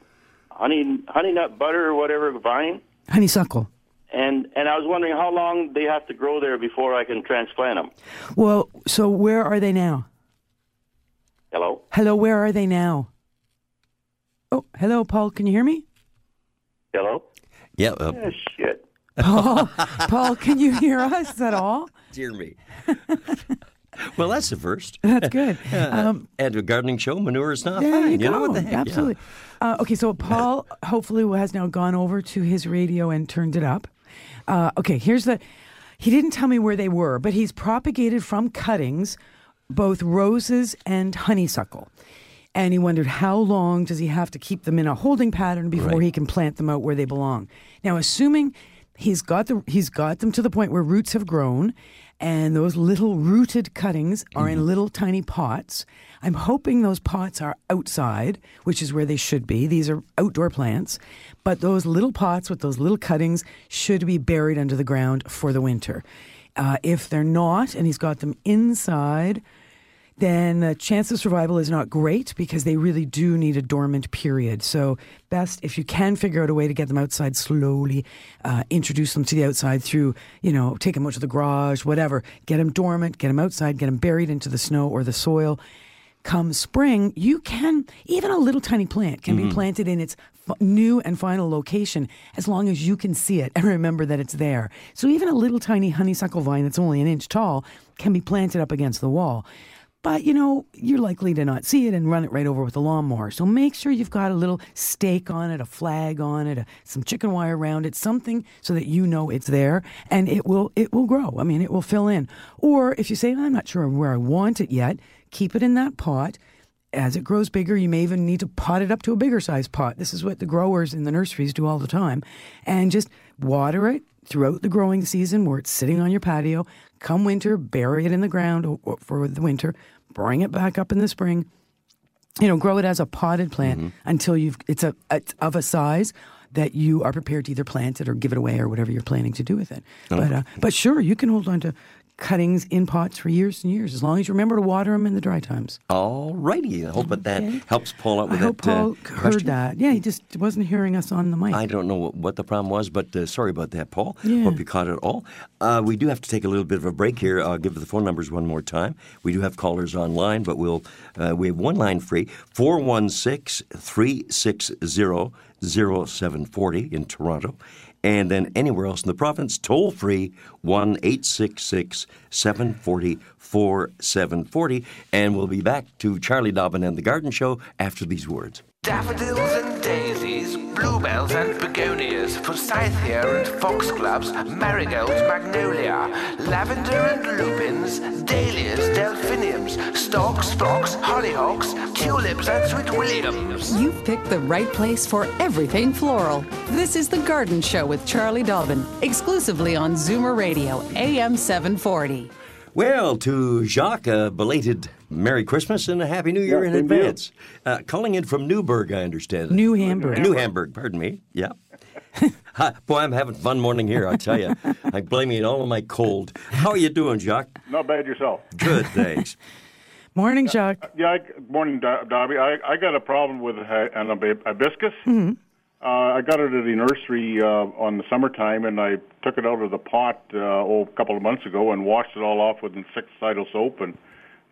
honey 0.52 1.00
honey 1.08 1.32
nut 1.32 1.58
butter 1.58 1.86
or 1.88 1.96
whatever 1.96 2.32
vine. 2.38 2.82
Honeysuckle. 3.10 3.70
And 4.12 4.48
and 4.56 4.68
I 4.68 4.76
was 4.78 4.86
wondering 4.88 5.14
how 5.14 5.32
long 5.34 5.74
they 5.74 5.84
have 5.84 6.08
to 6.08 6.14
grow 6.14 6.40
there 6.40 6.58
before 6.58 6.96
I 6.96 7.04
can 7.04 7.24
transplant 7.24 7.78
them. 7.78 7.92
Well, 8.36 8.70
so 8.88 9.08
where 9.10 9.44
are 9.44 9.60
they 9.60 9.72
now? 9.72 10.08
Hello. 11.52 11.82
Hello, 11.92 12.16
where 12.16 12.38
are 12.44 12.52
they 12.52 12.66
now? 12.68 13.10
Oh, 14.52 14.66
hello, 14.78 15.04
Paul. 15.04 15.30
Can 15.32 15.46
you 15.46 15.52
hear 15.54 15.64
me? 15.64 15.86
Hello. 16.94 17.24
Yeah, 17.76 17.92
uh, 17.92 18.12
Oh, 18.16 18.32
shit. 18.58 18.86
Paul, 19.18 19.66
Paul, 20.08 20.36
can 20.36 20.58
you 20.60 20.72
hear 20.80 21.00
us 21.00 21.40
at 21.40 21.54
all? 21.54 21.88
dear 22.12 22.34
me. 22.34 22.56
well, 24.18 24.30
that's 24.30 24.50
the 24.50 24.56
first. 24.56 24.98
That's 25.04 25.30
good. 25.30 25.58
Um, 25.74 26.28
And 26.40 26.56
a 26.56 26.62
gardening 26.64 26.98
show, 26.98 27.20
manure 27.20 27.52
is 27.52 27.64
not 27.66 27.82
there 27.82 27.92
fine. 27.92 28.12
you, 28.12 28.18
know 28.18 28.32
go. 28.32 28.42
what 28.42 28.54
the 28.56 28.62
heck? 28.62 28.72
yeah. 28.72 28.80
Absolutely. 28.82 29.18
Uh, 29.62 29.78
okay, 29.82 29.96
so 29.96 30.14
Paul 30.14 30.66
hopefully 30.86 31.24
has 31.38 31.54
now 31.54 31.68
gone 31.68 31.94
over 31.96 32.22
to 32.22 32.42
his 32.42 32.66
radio 32.66 33.10
and 33.12 33.28
turned 33.30 33.56
it 33.56 33.64
up. 33.64 33.88
Uh, 34.50 34.72
okay, 34.78 34.98
here's 34.98 35.26
the. 35.26 35.40
He 35.98 36.12
didn't 36.12 36.32
tell 36.32 36.48
me 36.48 36.60
where 36.60 36.76
they 36.76 36.90
were, 36.90 37.20
but 37.20 37.34
he's 37.34 37.52
propagated 37.52 38.24
from 38.24 38.50
cuttings 38.50 39.18
both 39.70 40.02
roses 40.02 40.76
and 40.86 41.14
honeysuckle. 41.14 41.90
And 42.56 42.74
he 42.74 42.80
wondered 42.80 43.06
how 43.06 43.36
long 43.38 43.86
does 43.86 44.00
he 44.00 44.08
have 44.08 44.32
to 44.32 44.40
keep 44.40 44.64
them 44.64 44.80
in 44.80 44.88
a 44.88 44.96
holding 44.96 45.30
pattern 45.32 45.70
before 45.70 45.90
Right. 46.00 46.04
he 46.04 46.12
can 46.12 46.26
plant 46.26 46.56
them 46.58 46.70
out 46.70 46.82
where 46.82 46.96
they 46.96 47.06
belong. 47.06 47.48
Now, 47.84 47.98
assuming 47.98 48.56
he's 48.98 49.22
got 49.22 49.46
the 49.48 49.62
he's 49.68 49.90
got 49.90 50.20
them 50.20 50.32
to 50.32 50.42
the 50.42 50.50
point 50.50 50.72
where 50.72 50.82
roots 50.84 51.14
have 51.14 51.28
grown 51.28 51.74
and 52.20 52.56
those 52.56 52.76
little 52.76 53.16
rooted 53.16 53.74
cuttings 53.74 54.26
are 54.36 54.50
in 54.50 54.66
little 54.66 54.90
tiny 54.90 55.22
pots. 55.22 55.86
I'm 56.22 56.34
hoping 56.34 56.82
those 56.82 57.00
pots 57.00 57.42
are 57.42 57.56
outside, 57.70 58.40
which 58.66 58.82
is 58.82 58.94
where 58.94 59.06
they 59.06 59.16
should 59.16 59.48
be. 59.48 59.68
These 59.68 59.90
are 59.90 60.04
outdoor 60.18 60.50
plants, 60.50 61.00
but 61.44 61.62
those 61.62 61.86
little 61.86 62.12
pots 62.12 62.50
with 62.50 62.60
those 62.60 62.78
little 62.78 62.98
cuttings 62.98 63.46
should 63.70 64.06
be 64.06 64.18
buried 64.18 64.58
under 64.58 64.76
the 64.76 64.84
ground 64.84 65.24
for 65.28 65.54
the 65.54 65.62
winter. 65.62 66.04
Uh, 66.56 66.78
if 66.84 67.08
they're 67.08 67.24
not, 67.24 67.74
and 67.74 67.86
he's 67.86 67.98
got 67.98 68.20
them 68.20 68.36
inside, 68.44 69.42
then 70.20 70.60
the 70.60 70.76
chance 70.76 71.12
of 71.12 71.20
survival 71.20 71.58
is 71.58 71.70
not 71.70 71.90
great 71.90 72.34
because 72.36 72.64
they 72.64 72.78
really 72.78 73.06
do 73.06 73.38
need 73.38 73.58
a 73.58 73.62
dormant 73.62 74.12
period. 74.12 74.62
So, 74.64 74.98
best 75.30 75.60
if 75.64 75.78
you 75.78 75.84
can 75.84 76.16
figure 76.16 76.44
out 76.44 76.50
a 76.50 76.54
way 76.54 76.68
to 76.68 76.74
get 76.74 76.88
them 76.88 76.98
outside 76.98 77.36
slowly, 77.36 78.06
uh, 78.44 78.64
introduce 78.70 79.14
them 79.14 79.24
to 79.26 79.36
the 79.36 79.46
outside 79.46 79.84
through, 79.84 80.16
you 80.42 80.52
know, 80.52 80.78
take 80.78 80.96
them 80.96 81.06
out 81.06 81.14
to 81.14 81.20
the 81.20 81.28
garage, 81.28 81.86
whatever. 81.86 82.24
Get 82.46 82.58
them 82.58 82.72
dormant, 82.72 83.18
get 83.18 83.28
them 83.28 83.40
outside, 83.40 83.78
get 83.78 83.88
them 83.88 83.98
buried 83.98 84.30
into 84.30 84.50
the 84.50 84.58
snow 84.58 84.88
or 84.88 85.04
the 85.04 85.14
soil. 85.14 85.60
Come 86.24 86.52
spring, 86.52 87.14
you 87.16 87.40
can, 87.40 87.86
even 88.06 88.30
a 88.30 88.38
little 88.38 88.60
tiny 88.60 88.86
plant 88.86 89.22
can 89.22 89.38
be 89.38 89.50
planted 89.54 89.88
in 89.88 90.02
its 90.02 90.18
f- 90.50 90.60
new 90.60 91.00
and 91.00 91.18
final 91.18 91.50
location 91.50 92.10
as 92.36 92.46
long 92.46 92.68
as 92.68 92.86
you 92.86 92.98
can 92.98 93.14
see 93.14 93.40
it 93.40 93.54
and 93.56 93.64
remember 93.64 94.06
that 94.06 94.20
it's 94.20 94.34
there. 94.34 94.70
So, 94.94 95.08
even 95.08 95.30
a 95.30 95.34
little 95.34 95.60
tiny 95.60 95.92
honeysuckle 95.92 96.42
vine 96.42 96.64
that's 96.64 96.78
only 96.78 97.00
an 97.00 97.08
inch 97.08 97.30
tall 97.30 97.64
can 97.98 98.12
be 98.12 98.20
planted 98.20 98.62
up 98.62 98.72
against 98.72 99.00
the 99.00 99.10
wall 99.10 99.46
but 100.02 100.24
you 100.24 100.34
know 100.34 100.66
you're 100.74 101.00
likely 101.00 101.34
to 101.34 101.44
not 101.44 101.66
see 101.66 101.88
it 101.88 101.94
and 101.94 102.10
run 102.10 102.24
it 102.24 102.32
right 102.32 102.48
over 102.48 102.64
with 102.64 102.76
a 102.76 102.80
lawnmower. 102.80 103.32
So 103.32 103.46
make 103.46 103.76
sure 103.76 103.92
you've 103.92 104.10
got 104.10 104.32
a 104.32 104.36
little 104.36 104.62
stake 104.74 105.30
on 105.30 105.52
it, 105.52 105.60
a 105.60 105.66
flag 105.66 106.22
on 106.22 106.48
it, 106.48 106.58
a, 106.58 106.66
some 106.84 107.04
chicken 107.04 107.32
wire 107.32 107.58
around 107.58 107.86
it, 107.86 107.96
something 107.96 108.46
so 108.62 108.74
that 108.74 108.88
you 108.88 109.06
know 109.06 109.30
it's 109.30 109.48
there, 109.48 109.84
and 110.10 110.30
it 110.30 110.46
will 110.46 110.72
it 110.76 110.94
will 110.94 111.06
grow. 111.06 111.36
I 111.38 111.44
mean, 111.44 111.62
it 111.62 111.72
will 111.72 111.82
fill 111.82 112.08
in. 112.08 112.28
Or 112.58 112.94
if 112.98 113.10
you 113.10 113.16
say 113.16 113.34
I'm 113.34 113.54
not 113.54 113.68
sure 113.68 113.88
where 113.88 114.14
I 114.14 114.18
want 114.18 114.62
it 114.62 114.72
yet, 114.72 115.00
keep 115.32 115.56
it 115.56 115.64
in 115.64 115.74
that 115.76 115.98
pot. 115.98 116.38
As 116.92 117.16
it 117.16 117.24
grows 117.24 117.50
bigger, 117.50 117.78
you 117.78 117.88
may 117.88 118.02
even 118.02 118.26
need 118.26 118.40
to 118.40 118.48
pot 118.48 118.82
it 118.82 118.90
up 118.90 119.04
to 119.04 119.14
a 119.14 119.16
bigger 119.16 119.40
size 119.40 119.68
pot. 119.68 119.98
This 119.98 120.12
is 120.12 120.24
what 120.24 120.40
the 120.40 120.48
growers 120.48 120.92
in 120.92 121.04
the 121.04 121.12
nurseries 121.12 121.54
do 121.54 121.68
all 121.68 121.78
the 121.78 121.88
time, 121.88 122.24
and 122.66 122.92
just 122.92 123.10
water 123.40 123.88
it 123.90 124.02
throughout 124.26 124.62
the 124.62 124.70
growing 124.70 125.06
season 125.06 125.46
where 125.46 125.60
it's 125.60 125.72
sitting 125.72 126.00
on 126.00 126.12
your 126.12 126.20
patio. 126.20 126.66
Come 127.00 127.26
winter, 127.26 127.58
bury 127.58 128.06
it 128.06 128.12
in 128.12 128.22
the 128.22 128.28
ground 128.28 128.80
for 129.00 129.28
the 129.28 129.42
winter, 129.42 129.74
bring 130.14 130.42
it 130.42 130.52
back 130.52 130.78
up 130.78 130.92
in 130.92 131.00
the 131.00 131.08
spring. 131.08 131.50
You 132.40 132.48
know, 132.48 132.58
grow 132.58 132.78
it 132.78 132.86
as 132.86 133.00
a 133.00 133.06
potted 133.06 133.52
plant 133.52 133.94
until 134.06 134.38
you've 134.38 134.58
it's 134.68 134.84
a 134.84 134.96
it's 135.12 135.34
of 135.40 135.56
a 135.56 135.62
size 135.62 136.14
that 136.54 136.74
you 136.74 137.04
are 137.04 137.12
prepared 137.12 137.46
to 137.46 137.52
either 137.52 137.64
plant 137.64 138.02
it 138.02 138.08
or 138.10 138.14
give 138.14 138.32
it 138.32 138.38
away 138.38 138.60
or 138.60 138.68
whatever 138.70 138.92
you're 138.92 139.02
planning 139.04 139.34
to 139.34 139.44
do 139.44 139.56
with 139.56 139.72
it. 139.72 139.84
But 140.10 140.32
uh, 140.32 140.44
but 140.60 140.74
sure, 140.74 141.00
you 141.00 141.16
can 141.16 141.30
hold 141.30 141.48
on 141.48 141.60
to 141.62 141.74
cuttings 142.20 142.66
in 142.70 142.86
pots 142.86 143.18
for 143.18 143.30
years 143.30 143.64
and 143.64 143.74
years 143.74 143.94
as 143.94 144.04
long 144.04 144.20
as 144.20 144.28
you 144.28 144.34
remember 144.34 144.56
to 144.58 144.62
water 144.62 144.92
them 144.92 145.08
in 145.08 145.16
the 145.16 145.22
dry 145.22 145.40
times. 145.40 145.80
All 145.90 146.36
righty. 146.36 146.86
I 146.86 146.90
hope 146.92 147.08
that, 147.10 147.24
that 147.24 147.42
Okay. 147.44 147.62
helps 147.68 147.94
Paul 147.98 148.20
out 148.22 148.28
I 148.30 148.32
with 148.34 148.40
hope 148.42 148.62
that. 148.62 148.72
uh, 148.72 148.76
Paul 148.84 148.94
heard 149.16 149.22
question. 149.22 149.46
that. 149.48 149.80
Yeah, 149.80 149.92
he 149.92 150.00
just 150.00 150.24
wasn't 150.38 150.68
hearing 150.68 150.96
us 150.96 151.12
on 151.12 151.32
the 151.32 151.38
mic. 151.38 151.54
I 151.56 151.66
don't 151.66 151.88
know 151.88 151.96
what, 151.96 152.16
what 152.16 152.36
the 152.36 152.44
problem 152.44 152.70
was, 152.70 152.90
but 152.90 153.16
uh, 153.16 153.26
sorry 153.26 153.50
about 153.50 153.72
that, 153.72 153.90
Paul. 153.92 154.18
Yeah. 154.24 154.44
Hope 154.44 154.60
you 154.60 154.66
caught 154.66 154.88
it 154.88 155.00
all. 155.02 155.24
Uh, 155.62 155.82
we 155.84 155.96
do 155.96 156.08
have 156.08 156.22
to 156.22 156.30
take 156.30 156.44
a 156.44 156.48
little 156.50 156.64
bit 156.66 156.78
of 156.78 156.86
a 156.86 156.92
break 156.92 157.20
here. 157.20 157.42
I'll 157.42 157.58
give 157.58 157.76
the 157.76 157.86
phone 157.86 158.04
numbers 158.04 158.30
one 158.32 158.46
more 158.46 158.62
time. 158.62 158.96
We 159.24 159.34
do 159.34 159.42
have 159.42 159.58
callers 159.58 159.96
online, 159.96 160.44
but 160.44 160.58
we'll 160.58 160.84
uh, 161.18 161.36
we 161.36 161.48
have 161.48 161.58
one 161.58 161.76
line 161.76 162.00
free 162.00 162.26
416 162.54 163.68
360 163.78 164.76
0740 165.62 166.80
in 166.92 167.06
Toronto. 167.06 167.56
And 168.04 168.32
then 168.32 168.52
anywhere 168.56 168.86
else 168.86 169.04
in 169.04 169.08
the 169.08 169.14
province, 169.14 169.58
toll 169.58 169.92
free 169.92 170.34
1 170.62 170.98
866 171.04 172.08
740 172.30 173.20
4740. 173.38 174.86
And 175.12 175.36
we'll 175.36 175.48
be 175.48 175.62
back 175.62 175.86
to 176.00 176.20
Charlie 176.20 176.52
Dobbin 176.52 176.84
and 176.84 176.98
the 176.98 177.02
Garden 177.02 177.32
Show 177.32 177.60
after 177.80 178.06
these 178.06 178.28
words. 178.28 178.64
Daffodils 178.84 179.40
and 179.40 179.79
bluebells 180.80 181.32
and 181.32 181.60
begonias, 181.60 182.38
forsythia 182.38 183.22
and 183.38 183.48
foxgloves, 183.62 184.32
marigolds, 184.48 185.22
magnolia, 185.28 186.08
lavender 186.40 186.92
and 186.92 187.38
lupins, 187.38 188.00
dahlias, 188.24 188.96
delphiniums, 188.96 189.78
stocks, 189.98 190.54
phlox, 190.54 190.96
hollyhocks, 190.96 191.74
tulips 191.96 192.48
and 192.48 192.70
sweet 192.70 192.98
williams. 192.98 193.80
You've 193.80 194.04
picked 194.06 194.30
the 194.30 194.40
right 194.40 194.72
place 194.74 195.06
for 195.06 195.26
everything 195.40 195.94
floral. 195.94 196.42
This 196.70 196.96
is 196.96 197.10
The 197.10 197.20
Garden 197.20 197.62
Show 197.62 197.86
with 197.86 198.06
Charlie 198.06 198.44
Dobbin, 198.44 198.86
exclusively 199.02 199.76
on 199.76 199.94
Zoomer 199.96 200.36
Radio, 200.36 200.82
AM 200.96 201.36
740. 201.36 202.32
Well, 202.74 203.18
to 203.18 203.66
Jacques, 203.66 204.08
a 204.08 204.32
belated 204.32 204.90
Merry 205.10 205.44
Christmas 205.44 205.88
and 205.88 206.02
a 206.02 206.08
Happy 206.08 206.32
New 206.32 206.42
Year 206.42 206.64
Yeah, 206.64 206.70
in 206.70 206.74
same 206.76 206.88
to 206.88 206.96
advance. 206.96 207.32
Uh, 207.66 207.80
calling 207.88 208.16
in 208.16 208.24
from 208.26 208.48
Newburgh, 208.48 208.92
I 208.92 209.04
understand. 209.04 209.52
New 209.52 209.74
Hamburg. 209.74 210.20
New 210.20 210.34
Hamburg, 210.34 210.74
pardon 210.74 211.00
me. 211.00 211.22
Yeah. 211.34 211.50
Ha, 212.56 212.74
Boy, 212.88 212.98
I'm 213.00 213.14
having 213.14 213.36
fun 213.36 213.62
morning 213.62 213.88
here, 213.88 214.06
I 214.06 214.18
tell 214.18 214.38
you. 214.40 214.54
I'm 214.92 215.06
blaming 215.06 215.38
it 215.38 215.46
all 215.46 215.62
on 215.62 215.70
my 215.70 215.80
cold. 215.80 216.34
How 216.52 216.72
are 216.72 216.78
you 216.78 216.90
doing, 216.90 217.18
Jacques? 217.20 217.48
Not 217.70 217.88
bad 217.88 218.06
yourself. 218.06 218.42
Good, 218.58 218.86
thanks. 218.88 219.38
Morning, 220.16 220.46
Jacques. 220.48 220.92
Yeah, 220.98 221.12
I, 221.12 221.20
morning, 221.50 221.80
Do- 221.80 222.04
Dobby. 222.10 222.36
I, 222.38 222.58
I 222.68 222.76
got 222.76 222.96
a 222.96 223.00
problem 223.00 223.40
with 223.40 223.56
a- 223.58 223.90
an 223.96 224.08
hib- 224.20 224.44
hibiscus. 224.44 224.92
Uh, 225.08 225.36
I 225.86 226.22
got 226.22 226.42
it 226.42 226.52
at 226.52 226.66
the 226.66 226.76
nursery 226.76 227.40
uh, 227.42 227.48
on 227.80 227.98
the 227.98 228.04
summertime, 228.10 228.66
and 228.66 228.82
I 228.82 228.96
took 229.24 229.38
it 229.38 229.46
out 229.46 229.62
of 229.62 229.72
the 229.72 229.78
pot 229.78 230.22
uh, 230.34 230.38
oh, 230.40 230.82
a 230.92 230.98
couple 230.98 231.16
of 231.16 231.22
months 231.24 231.46
ago 231.46 231.72
and 231.72 231.86
washed 231.86 232.18
it 232.18 232.20
all 232.22 232.42
off 232.42 232.58
with 232.62 232.74
insecticidal 232.74 233.46
soap 233.54 233.80
and 233.80 233.98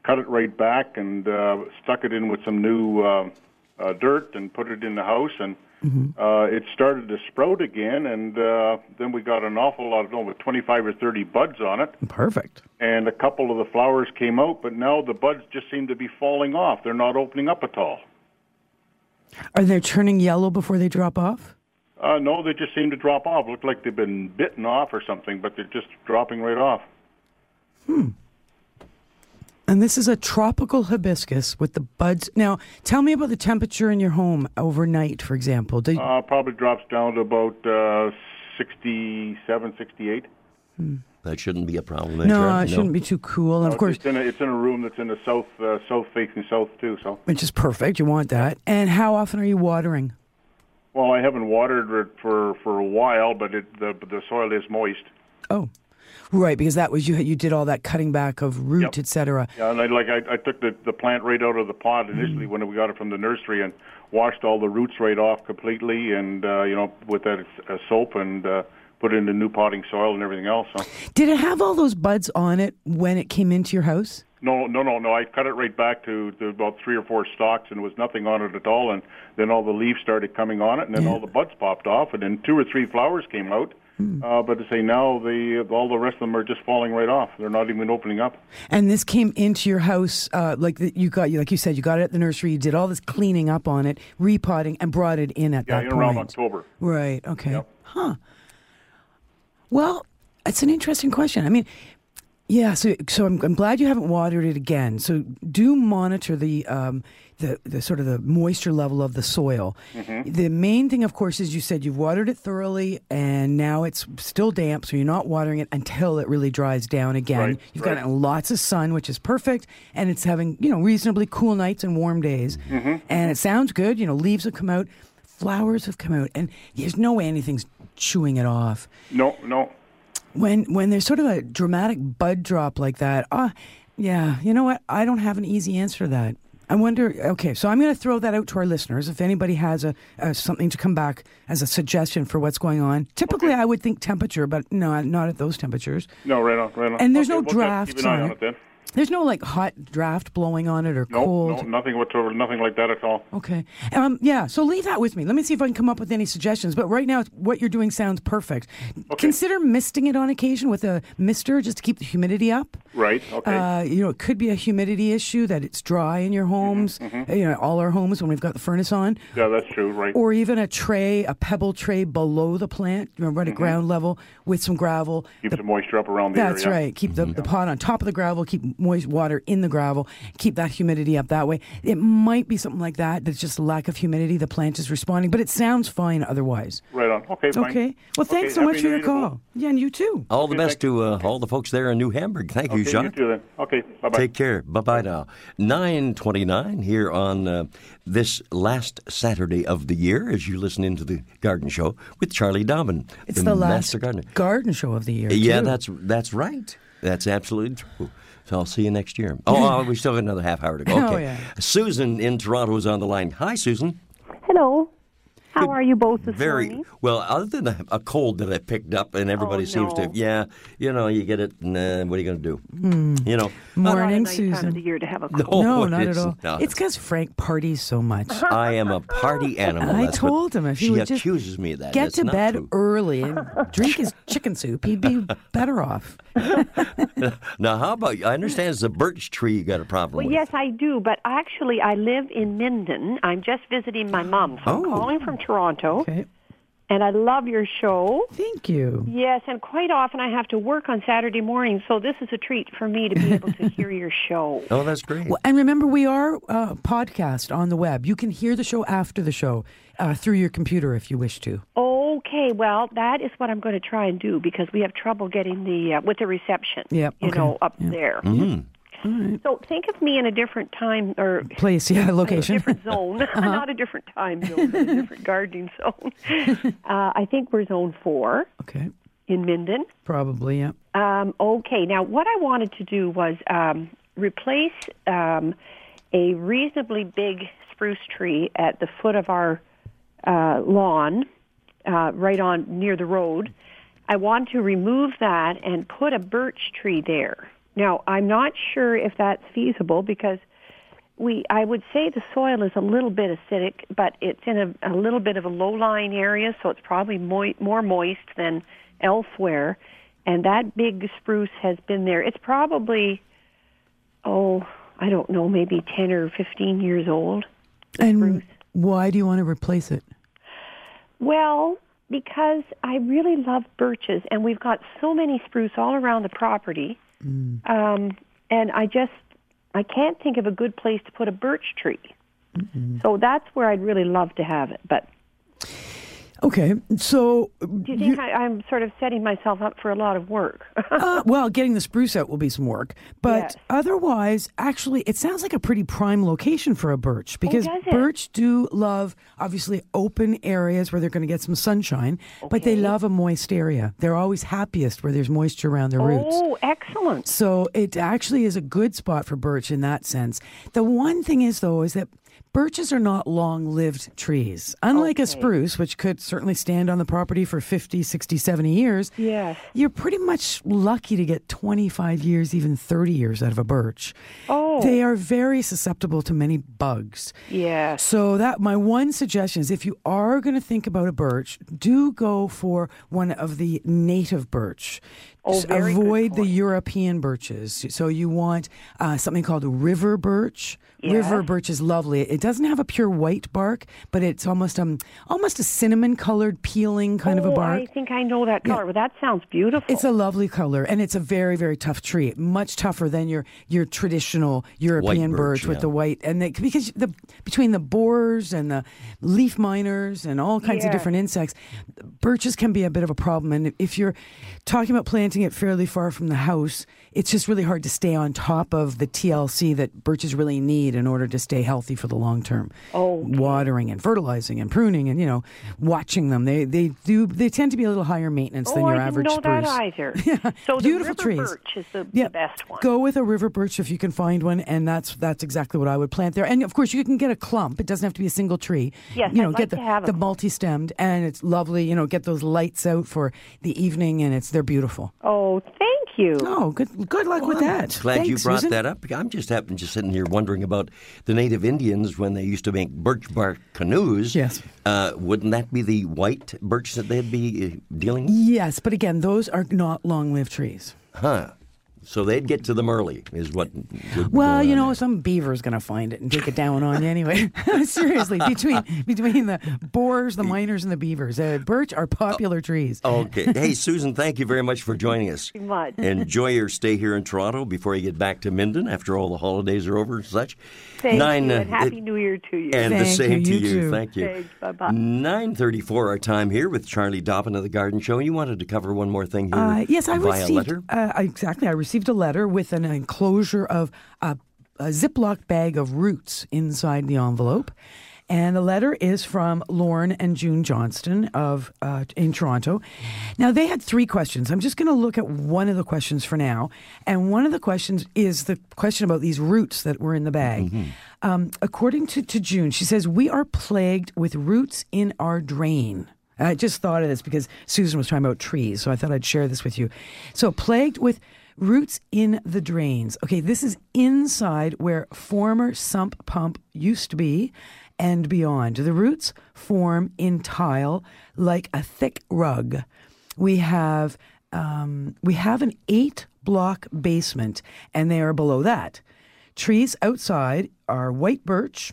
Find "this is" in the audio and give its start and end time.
29.81-30.07, 251.99-252.29, 523.39-523.77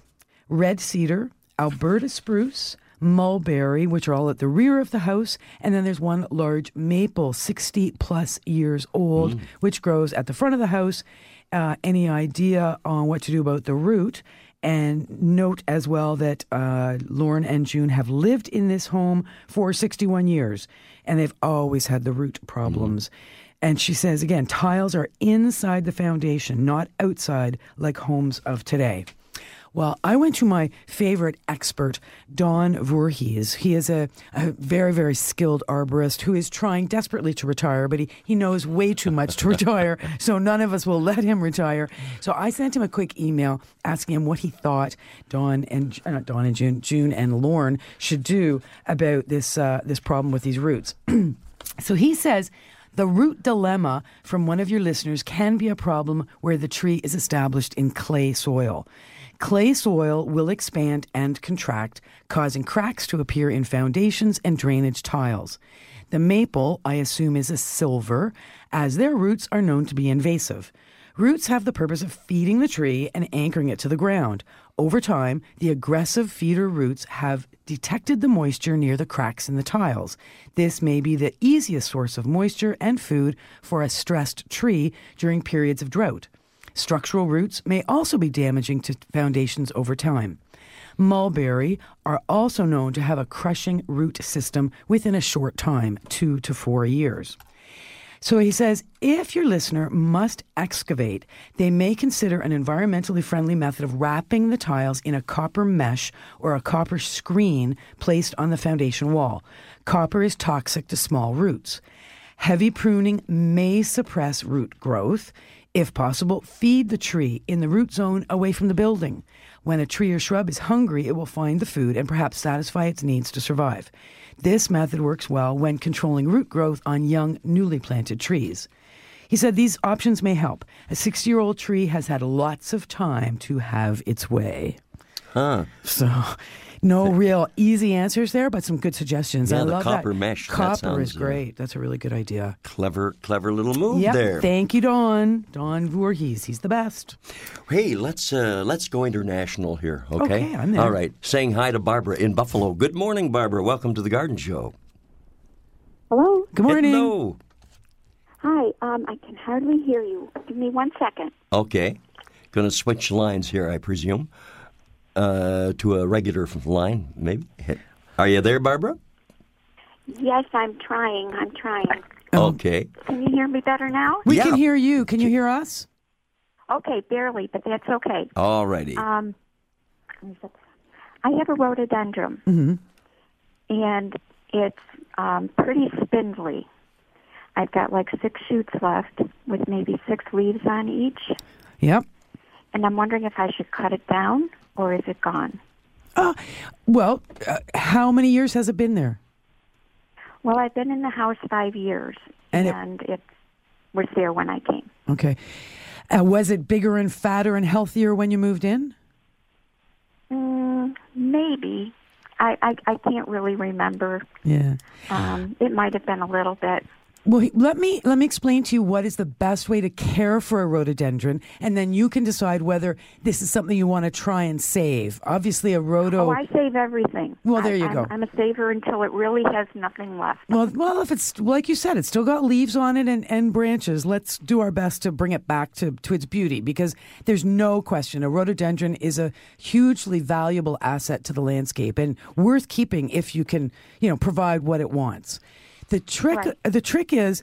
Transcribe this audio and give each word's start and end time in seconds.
red 0.49 0.79
cedar, 0.79 1.31
Alberta 1.59 2.09
spruce, 2.09 2.77
mulberry, 3.05 3.87
which 3.87 4.09
are 4.09 4.15
all 4.15 4.31
at 4.31 4.39
the 4.39 4.49
rear 4.49 4.81
of 4.81 4.91
the 4.91 5.01
house, 5.01 5.39
and 5.61 5.75
then 5.75 5.85
there's 5.85 6.01
one 6.01 6.27
large 6.31 6.73
maple, 6.75 7.33
60 7.33 7.93
plus 7.99 8.41
years 8.47 8.87
old, 8.95 9.33
which 9.61 9.83
grows 9.83 10.13
at 10.13 10.27
the 10.27 10.33
front 10.35 10.55
of 10.55 10.61
the 10.61 10.69
house. 10.69 11.05
Uh, 11.53 11.77
any 11.85 12.09
idea 12.09 12.79
on 12.85 13.07
what 13.07 13.23
to 13.23 13.31
do 13.31 13.41
about 13.41 13.65
the 13.65 13.75
root? 13.75 14.23
And 14.63 15.07
note 15.23 15.63
as 15.69 15.87
well 15.87 16.17
that 16.17 16.47
uh, 16.51 16.97
Lauren 17.09 17.45
and 17.45 17.67
June 17.67 17.91
have 17.91 18.09
lived 18.09 18.49
in 18.49 18.69
this 18.69 18.87
home 18.87 19.27
for 19.47 19.73
61 19.75 20.27
years, 20.27 20.67
and 21.05 21.19
they've 21.19 21.35
always 21.43 21.89
had 21.89 22.05
the 22.05 22.13
root 22.13 22.39
problems. 22.47 23.11
And 23.61 23.81
she 23.81 23.95
says 23.95 24.23
again, 24.23 24.47
tiles 24.47 24.95
are 24.95 25.09
inside 25.21 25.85
the 25.85 25.93
foundation, 25.93 26.65
not 26.65 26.89
outside 26.99 27.59
like 27.77 27.99
homes 27.99 28.39
of 28.41 28.65
today. 28.65 29.05
Well, 29.75 29.99
I 30.05 30.15
went 30.15 30.37
to 30.37 30.45
my 30.45 30.71
favorite 30.87 31.37
expert, 31.49 31.99
Don 32.33 32.79
Voorhees. 32.79 33.55
He 33.55 33.75
is 33.75 33.91
a, 33.91 34.09
a 34.33 34.53
very, 34.53 34.93
very 34.93 35.17
skilled 35.17 35.65
arborist 35.69 36.23
who 36.23 36.33
is 36.33 36.49
trying 36.49 36.87
desperately 36.87 37.35
to 37.35 37.47
retire, 37.49 37.89
but 37.89 37.99
he, 37.99 38.09
he 38.25 38.37
knows 38.37 38.69
way 38.69 38.95
too 38.95 39.11
much 39.11 39.35
to 39.39 39.49
retire, 39.55 39.99
so 40.21 40.39
none 40.39 40.61
of 40.61 40.73
us 40.73 40.87
will 40.87 41.03
let 41.03 41.25
him 41.25 41.43
retire. 41.43 41.91
So 42.21 42.33
I 42.37 42.51
sent 42.51 42.77
him 42.77 42.83
a 42.83 42.89
quick 42.89 43.19
email 43.19 43.61
asking 43.85 44.15
him 44.15 44.27
what 44.27 44.39
he 44.39 44.51
thought 44.51 44.95
Don 45.29 45.65
and 45.65 46.01
uh, 46.07 46.13
not 46.13 46.27
Don 46.27 46.47
and 46.47 46.55
June, 46.55 46.81
June 46.81 47.13
and 47.13 47.43
Lauren 47.43 47.81
should 47.99 48.23
do 48.23 48.63
about 48.87 49.29
this 49.29 49.59
uh, 49.59 49.81
this 49.85 49.99
problem 49.99 50.31
with 50.31 50.45
these 50.45 50.59
roots. 50.59 50.95
So 51.81 51.95
he 51.97 52.15
says 52.15 52.53
the 52.95 53.07
root 53.07 53.43
dilemma 53.43 54.05
from 54.23 54.47
one 54.47 54.61
of 54.61 54.71
your 54.71 54.79
listeners 54.79 55.25
can 55.25 55.57
be 55.57 55.67
a 55.67 55.75
problem 55.75 56.29
where 56.41 56.57
the 56.57 56.69
tree 56.69 57.01
is 57.03 57.15
established 57.15 57.75
in 57.75 57.91
clay 57.91 58.33
soil. 58.33 58.87
Clay 59.39 59.75
soil 59.75 60.25
will 60.25 60.49
expand 60.49 61.07
and 61.13 61.41
contract, 61.43 62.01
causing 62.29 62.63
cracks 62.63 63.07
to 63.09 63.21
appear 63.21 63.51
in 63.51 63.65
foundations 63.65 64.41
and 64.45 64.57
drainage 64.57 65.03
tiles. 65.03 65.59
The 66.11 66.19
maple, 66.19 66.81
I 66.85 66.95
assume, 66.95 67.37
is 67.37 67.51
a 67.51 67.57
silver, 67.57 68.33
as 68.73 68.97
their 68.97 69.17
roots 69.17 69.49
are 69.51 69.63
known 69.63 69.87
to 69.87 69.95
be 69.95 70.09
invasive. 70.09 70.73
Roots 71.17 71.47
have 71.47 71.65
the 71.65 71.73
purpose 71.73 72.03
of 72.03 72.13
feeding 72.13 72.59
the 72.59 72.69
tree 72.69 73.11
and 73.15 73.29
anchoring 73.33 73.69
it 73.69 73.79
to 73.81 73.89
the 73.89 73.97
ground. 73.97 74.43
Over 74.77 75.01
time, 75.01 75.43
the 75.59 75.71
aggressive 75.71 76.31
feeder 76.31 76.69
roots 76.69 77.05
have 77.05 77.47
detected 77.67 78.21
the 78.21 78.29
moisture 78.29 78.77
near 78.77 78.97
the 78.97 79.07
cracks 79.07 79.49
in 79.49 79.55
the 79.55 79.63
tiles. 79.63 80.17
This 80.57 80.83
may 80.83 81.01
be 81.01 81.15
the 81.15 81.35
easiest 81.41 81.89
source 81.89 82.19
of 82.19 82.27
moisture 82.27 82.77
and 82.81 83.01
food 83.01 83.37
for 83.63 83.83
a 83.83 83.89
stressed 83.89 84.51
tree 84.51 84.93
during 85.17 85.43
periods 85.43 85.83
of 85.83 85.91
drought. 85.91 86.27
Structural 86.75 87.27
roots 87.27 87.63
may 87.65 87.83
also 87.89 88.19
be 88.19 88.29
damaging 88.29 88.81
to 88.81 88.97
foundations 89.13 89.71
over 89.75 89.95
time. 89.95 90.39
Mulberry 90.99 91.79
are 92.05 92.21
also 92.29 92.65
known 92.65 92.93
to 92.93 93.01
have 93.01 93.19
a 93.19 93.25
crushing 93.25 93.83
root 93.87 94.23
system 94.23 94.73
within 94.89 95.15
a 95.15 95.21
short 95.21 95.57
time, 95.57 95.99
two 96.09 96.41
to 96.41 96.53
four 96.53 96.85
years. 96.85 97.37
So 98.21 98.39
he 98.39 98.51
says 98.51 98.85
if 99.01 99.37
your 99.37 99.45
listener 99.45 99.91
must 99.91 100.45
excavate, 100.57 101.27
they 101.59 101.71
may 101.71 101.95
consider 101.95 102.41
an 102.41 102.53
environmentally 102.53 103.23
friendly 103.23 103.55
method 103.55 103.85
of 103.85 104.01
wrapping 104.01 104.49
the 104.49 104.57
tiles 104.57 105.01
in 105.05 105.15
a 105.15 105.23
copper 105.23 105.65
mesh 105.65 106.11
or 106.39 106.55
a 106.55 106.61
copper 106.61 106.99
screen 106.99 107.77
placed 108.01 108.35
on 108.39 108.51
the 108.51 108.57
foundation 108.57 109.13
wall. 109.13 109.45
Copper 109.85 110.23
is 110.23 110.35
toxic 110.37 110.89
to 110.89 110.97
small 110.97 111.35
roots. 111.35 111.81
Heavy 112.37 112.71
pruning 112.71 113.23
may 113.29 113.83
suppress 113.83 114.43
root 114.43 114.81
growth. 114.81 115.33
If 115.75 115.93
possible, 115.93 116.41
feed 116.43 116.89
the 116.89 116.97
tree 116.97 117.43
in 117.49 117.59
the 117.59 117.69
root 117.69 117.93
zone 117.93 118.25
away 118.31 118.53
from 118.53 118.69
the 118.69 118.75
building. 118.75 119.25
When 119.65 119.81
a 119.81 119.87
tree 119.87 120.13
or 120.13 120.21
shrub 120.21 120.49
is 120.49 120.59
hungry, 120.59 121.09
it 121.09 121.17
will 121.17 121.27
find 121.27 121.59
the 121.59 121.67
food 121.67 121.97
and 121.97 122.07
perhaps 122.07 122.39
satisfy 122.39 122.85
its 122.85 123.03
needs 123.03 123.33
to 123.33 123.41
survive. 123.41 123.91
This 124.39 124.71
method 124.71 125.01
works 125.01 125.29
well 125.29 125.59
when 125.59 125.79
controlling 125.79 126.29
root 126.29 126.49
growth 126.49 126.81
on 126.87 127.03
young, 127.03 127.41
newly 127.43 127.81
planted 127.81 128.21
trees. 128.21 128.69
He 129.27 129.35
said 129.35 129.57
these 129.57 129.77
options 129.83 130.23
may 130.23 130.35
help. 130.35 130.65
A 130.91 130.95
60 130.95 131.29
year 131.29 131.41
old 131.41 131.59
tree 131.59 131.87
has 131.87 132.07
had 132.07 132.23
lots 132.23 132.73
of 132.73 132.87
time 132.87 133.37
to 133.39 133.59
have 133.59 134.01
its 134.07 134.31
way. 134.31 134.77
Huh. 135.33 135.65
So, 135.83 136.09
no 136.85 137.09
real 137.11 137.49
easy 137.57 137.95
answers 137.95 138.33
there, 138.33 138.51
but 138.51 138.63
some 138.63 138.77
good 138.77 138.95
suggestions. 138.95 139.51
Yeah, 139.51 139.63
I 139.63 139.65
the 139.65 139.71
love 139.73 139.83
copper 139.83 140.11
that. 140.11 140.15
mesh, 140.19 140.49
that 140.49 140.55
Copper 140.55 141.01
is 141.01 141.11
sounds, 141.11 141.17
uh, 141.17 141.19
great. 141.19 141.57
That's 141.57 141.75
a 141.75 141.79
really 141.79 141.99
good 141.99 142.13
idea. 142.13 142.57
Clever, 142.63 143.15
clever 143.23 143.53
little 143.53 143.75
move 143.75 144.01
Yep. 144.01 144.15
there. 144.15 144.41
Thank 144.41 144.75
you, 144.75 144.81
Don. 144.81 145.47
Don 145.51 145.89
Voorhees. 145.89 146.45
He's 146.45 146.61
the 146.61 146.69
best. 146.69 147.17
Hey, 147.69 147.95
let's 147.97 148.33
uh, 148.33 148.63
let's 148.65 148.89
go 148.89 149.05
international 149.05 149.77
here, 149.77 150.05
okay? 150.13 150.25
Okay, 150.47 150.55
I'm 150.57 150.73
there. 150.73 150.83
All 150.83 150.91
right. 150.91 151.13
Saying 151.23 151.53
hi 151.53 151.71
to 151.71 151.79
Barbara 151.79 152.17
in 152.17 152.35
Buffalo. 152.35 152.75
Good 152.75 152.95
morning, 152.95 153.33
Barbara. 153.33 153.65
Welcome 153.65 153.95
to 153.95 154.03
the 154.03 154.11
Garden 154.11 154.37
Show. 154.37 154.75
Hello. 156.11 156.47
Good 156.55 156.63
morning. 156.65 156.93
Hello. 156.93 157.39
Hi. 158.39 158.67
Um, 158.83 159.07
I 159.09 159.17
can 159.27 159.35
hardly 159.37 159.81
hear 159.83 160.03
you. 160.03 160.31
Give 160.47 160.57
me 160.57 160.69
one 160.71 160.91
second. 160.99 161.33
Okay. 161.53 161.99
Going 162.53 162.69
to 162.69 162.71
switch 162.71 163.11
lines 163.11 163.49
here, 163.51 163.69
I 163.69 163.79
presume, 163.79 164.29
uh, 165.17 165.73
to 165.79 165.97
a 166.01 166.07
regular 166.07 166.47
line, 166.65 167.13
maybe. 167.17 167.47
Are 168.19 168.29
you 168.29 168.41
there, 168.41 168.61
Barbara? 168.61 168.97
Yes, 170.07 170.45
I'm 170.53 170.79
trying. 170.79 171.33
I'm 171.35 171.51
trying. 171.53 171.87
Okay. 172.33 172.89
Can 173.07 173.23
you 173.23 173.29
hear 173.31 173.49
me 173.49 173.61
better 173.61 173.89
now? 173.89 174.17
We 174.27 174.37
Yeah. 174.37 174.45
can 174.45 174.55
hear 174.55 174.75
you. 174.75 175.05
Can 175.05 175.21
you 175.21 175.29
hear 175.29 175.47
us? 175.47 175.87
Okay, 176.71 177.01
barely, 177.09 177.49
but 177.53 177.63
that's 177.65 177.89
okay. 177.89 178.29
All 178.37 178.67
righty. 178.67 178.97
Um, 178.97 179.35
I 181.23 181.31
have 181.31 181.49
a 181.49 181.55
rhododendron, 181.55 182.41
Mm-hmm. 182.47 182.75
and 183.71 184.17
it's 184.53 184.79
um, 185.19 185.49
pretty 185.59 185.91
spindly. 186.03 186.67
I've 187.57 187.71
got 187.71 187.93
like 187.93 188.09
six 188.21 188.41
shoots 188.49 188.73
left 188.83 189.21
with 189.47 189.69
maybe 189.69 190.01
six 190.09 190.25
leaves 190.33 190.67
on 190.67 190.89
each, 190.89 191.21
Yep. 191.81 192.05
and 192.73 192.85
I'm 192.85 192.97
wondering 192.97 193.25
if 193.25 193.35
I 193.37 193.51
should 193.57 193.71
cut 193.71 193.93
it 193.93 194.07
down 194.09 194.51
or 194.77 194.95
is 194.95 195.03
it 195.07 195.21
gone? 195.21 195.59
Well, 196.87 197.23
uh, 197.47 197.59
how 197.75 198.13
many 198.13 198.29
years 198.31 198.53
has 198.55 198.69
it 198.69 198.77
been 198.77 198.95
there? 198.95 199.19
Well, 200.43 200.59
I've 200.59 200.75
been 200.75 200.91
in 200.91 201.03
the 201.03 201.11
house 201.11 201.37
five 201.49 201.75
years, 201.75 202.17
And 202.53 202.69
it- 202.69 202.75
and 202.75 203.03
it 203.03 203.21
was 203.93 204.07
there 204.15 204.33
when 204.33 204.49
I 204.51 204.61
came. 204.61 204.89
Okay. 205.09 205.37
Uh, 206.15 206.23
was 206.23 206.51
it 206.51 206.69
bigger 206.69 206.97
and 206.99 207.13
fatter 207.13 207.57
and 207.57 207.65
healthier 207.65 208.15
when 208.15 208.31
you 208.31 208.39
moved 208.39 208.65
in? 208.65 208.95
Mm, 210.31 210.95
maybe. 211.15 211.93
I, 212.39 212.57
I 212.63 212.77
I 212.87 212.97
can't 212.97 213.29
really 213.29 213.55
remember. 213.55 214.23
Yeah. 214.43 214.75
Um, 215.09 215.57
it 215.61 215.73
might 215.73 215.95
have 215.95 216.05
been 216.05 216.21
a 216.21 216.27
little 216.27 216.57
bit. 216.57 216.85
Well, 217.27 217.49
let 217.55 217.79
me 217.79 218.03
let 218.05 218.19
me 218.19 218.27
explain 218.27 218.65
to 218.65 218.77
you 218.77 218.83
what 218.83 219.07
is 219.07 219.17
the 219.17 219.25
best 219.25 219.71
way 219.71 219.81
to 219.81 219.89
care 219.89 220.43
for 220.43 220.61
a 220.61 220.67
rhododendron, 220.67 221.41
and 221.59 221.75
then 221.75 221.95
you 221.95 222.11
can 222.11 222.23
decide 222.23 222.61
whether 222.61 222.99
this 223.23 223.41
is 223.41 223.51
something 223.51 223.75
you 223.79 223.87
want 223.87 224.05
to 224.05 224.11
try 224.11 224.43
and 224.43 224.61
save. 224.61 225.21
Obviously, 225.25 225.73
a 225.73 225.81
rhodo. 225.81 226.27
Oh, 226.27 226.31
I 226.31 226.47
save 226.53 226.77
everything. 226.77 227.35
Well, 227.43 227.63
there 227.63 227.73
I- 227.73 227.77
you 227.77 227.87
I'm, 227.87 227.95
go. 227.95 228.07
I'm 228.11 228.23
a 228.23 228.29
saver 228.37 228.71
until 228.71 229.03
it 229.05 229.11
really 229.13 229.43
has 229.55 229.67
nothing 229.75 230.19
left. 230.19 230.41
Well, 230.51 230.67
well, 230.75 231.01
if 231.01 231.11
it's 231.11 231.39
like 231.41 231.67
you 231.67 231.75
said, 231.75 231.97
it's 231.97 232.09
still 232.09 232.25
got 232.25 232.45
leaves 232.45 232.77
on 232.77 232.99
it 232.99 233.09
and, 233.09 233.31
and 233.31 233.55
branches. 233.55 234.05
Let's 234.05 234.37
do 234.37 234.61
our 234.61 234.71
best 234.71 235.01
to 235.03 235.13
bring 235.13 235.33
it 235.33 235.47
back 235.47 235.73
to, 235.77 235.93
to 236.03 236.13
its 236.13 236.27
beauty 236.27 236.61
because 236.61 236.95
there's 237.25 237.45
no 237.45 237.81
question 237.81 238.23
a 238.23 238.29
rhododendron 238.29 238.97
is 238.97 239.19
a 239.19 239.33
hugely 239.57 240.21
valuable 240.21 240.77
asset 240.83 241.25
to 241.25 241.33
the 241.33 241.41
landscape 241.41 241.99
and 241.99 242.19
worth 242.37 242.69
keeping 242.69 243.09
if 243.09 243.35
you 243.35 243.47
can, 243.47 243.73
you 244.01 244.11
know, 244.11 244.17
provide 244.19 244.61
what 244.61 244.83
it 244.83 244.91
wants. 244.91 245.41
The 245.89 246.01
trick, 246.01 246.39
Right. 246.39 246.57
the 246.63 246.81
trick 246.81 247.13
is. 247.13 247.43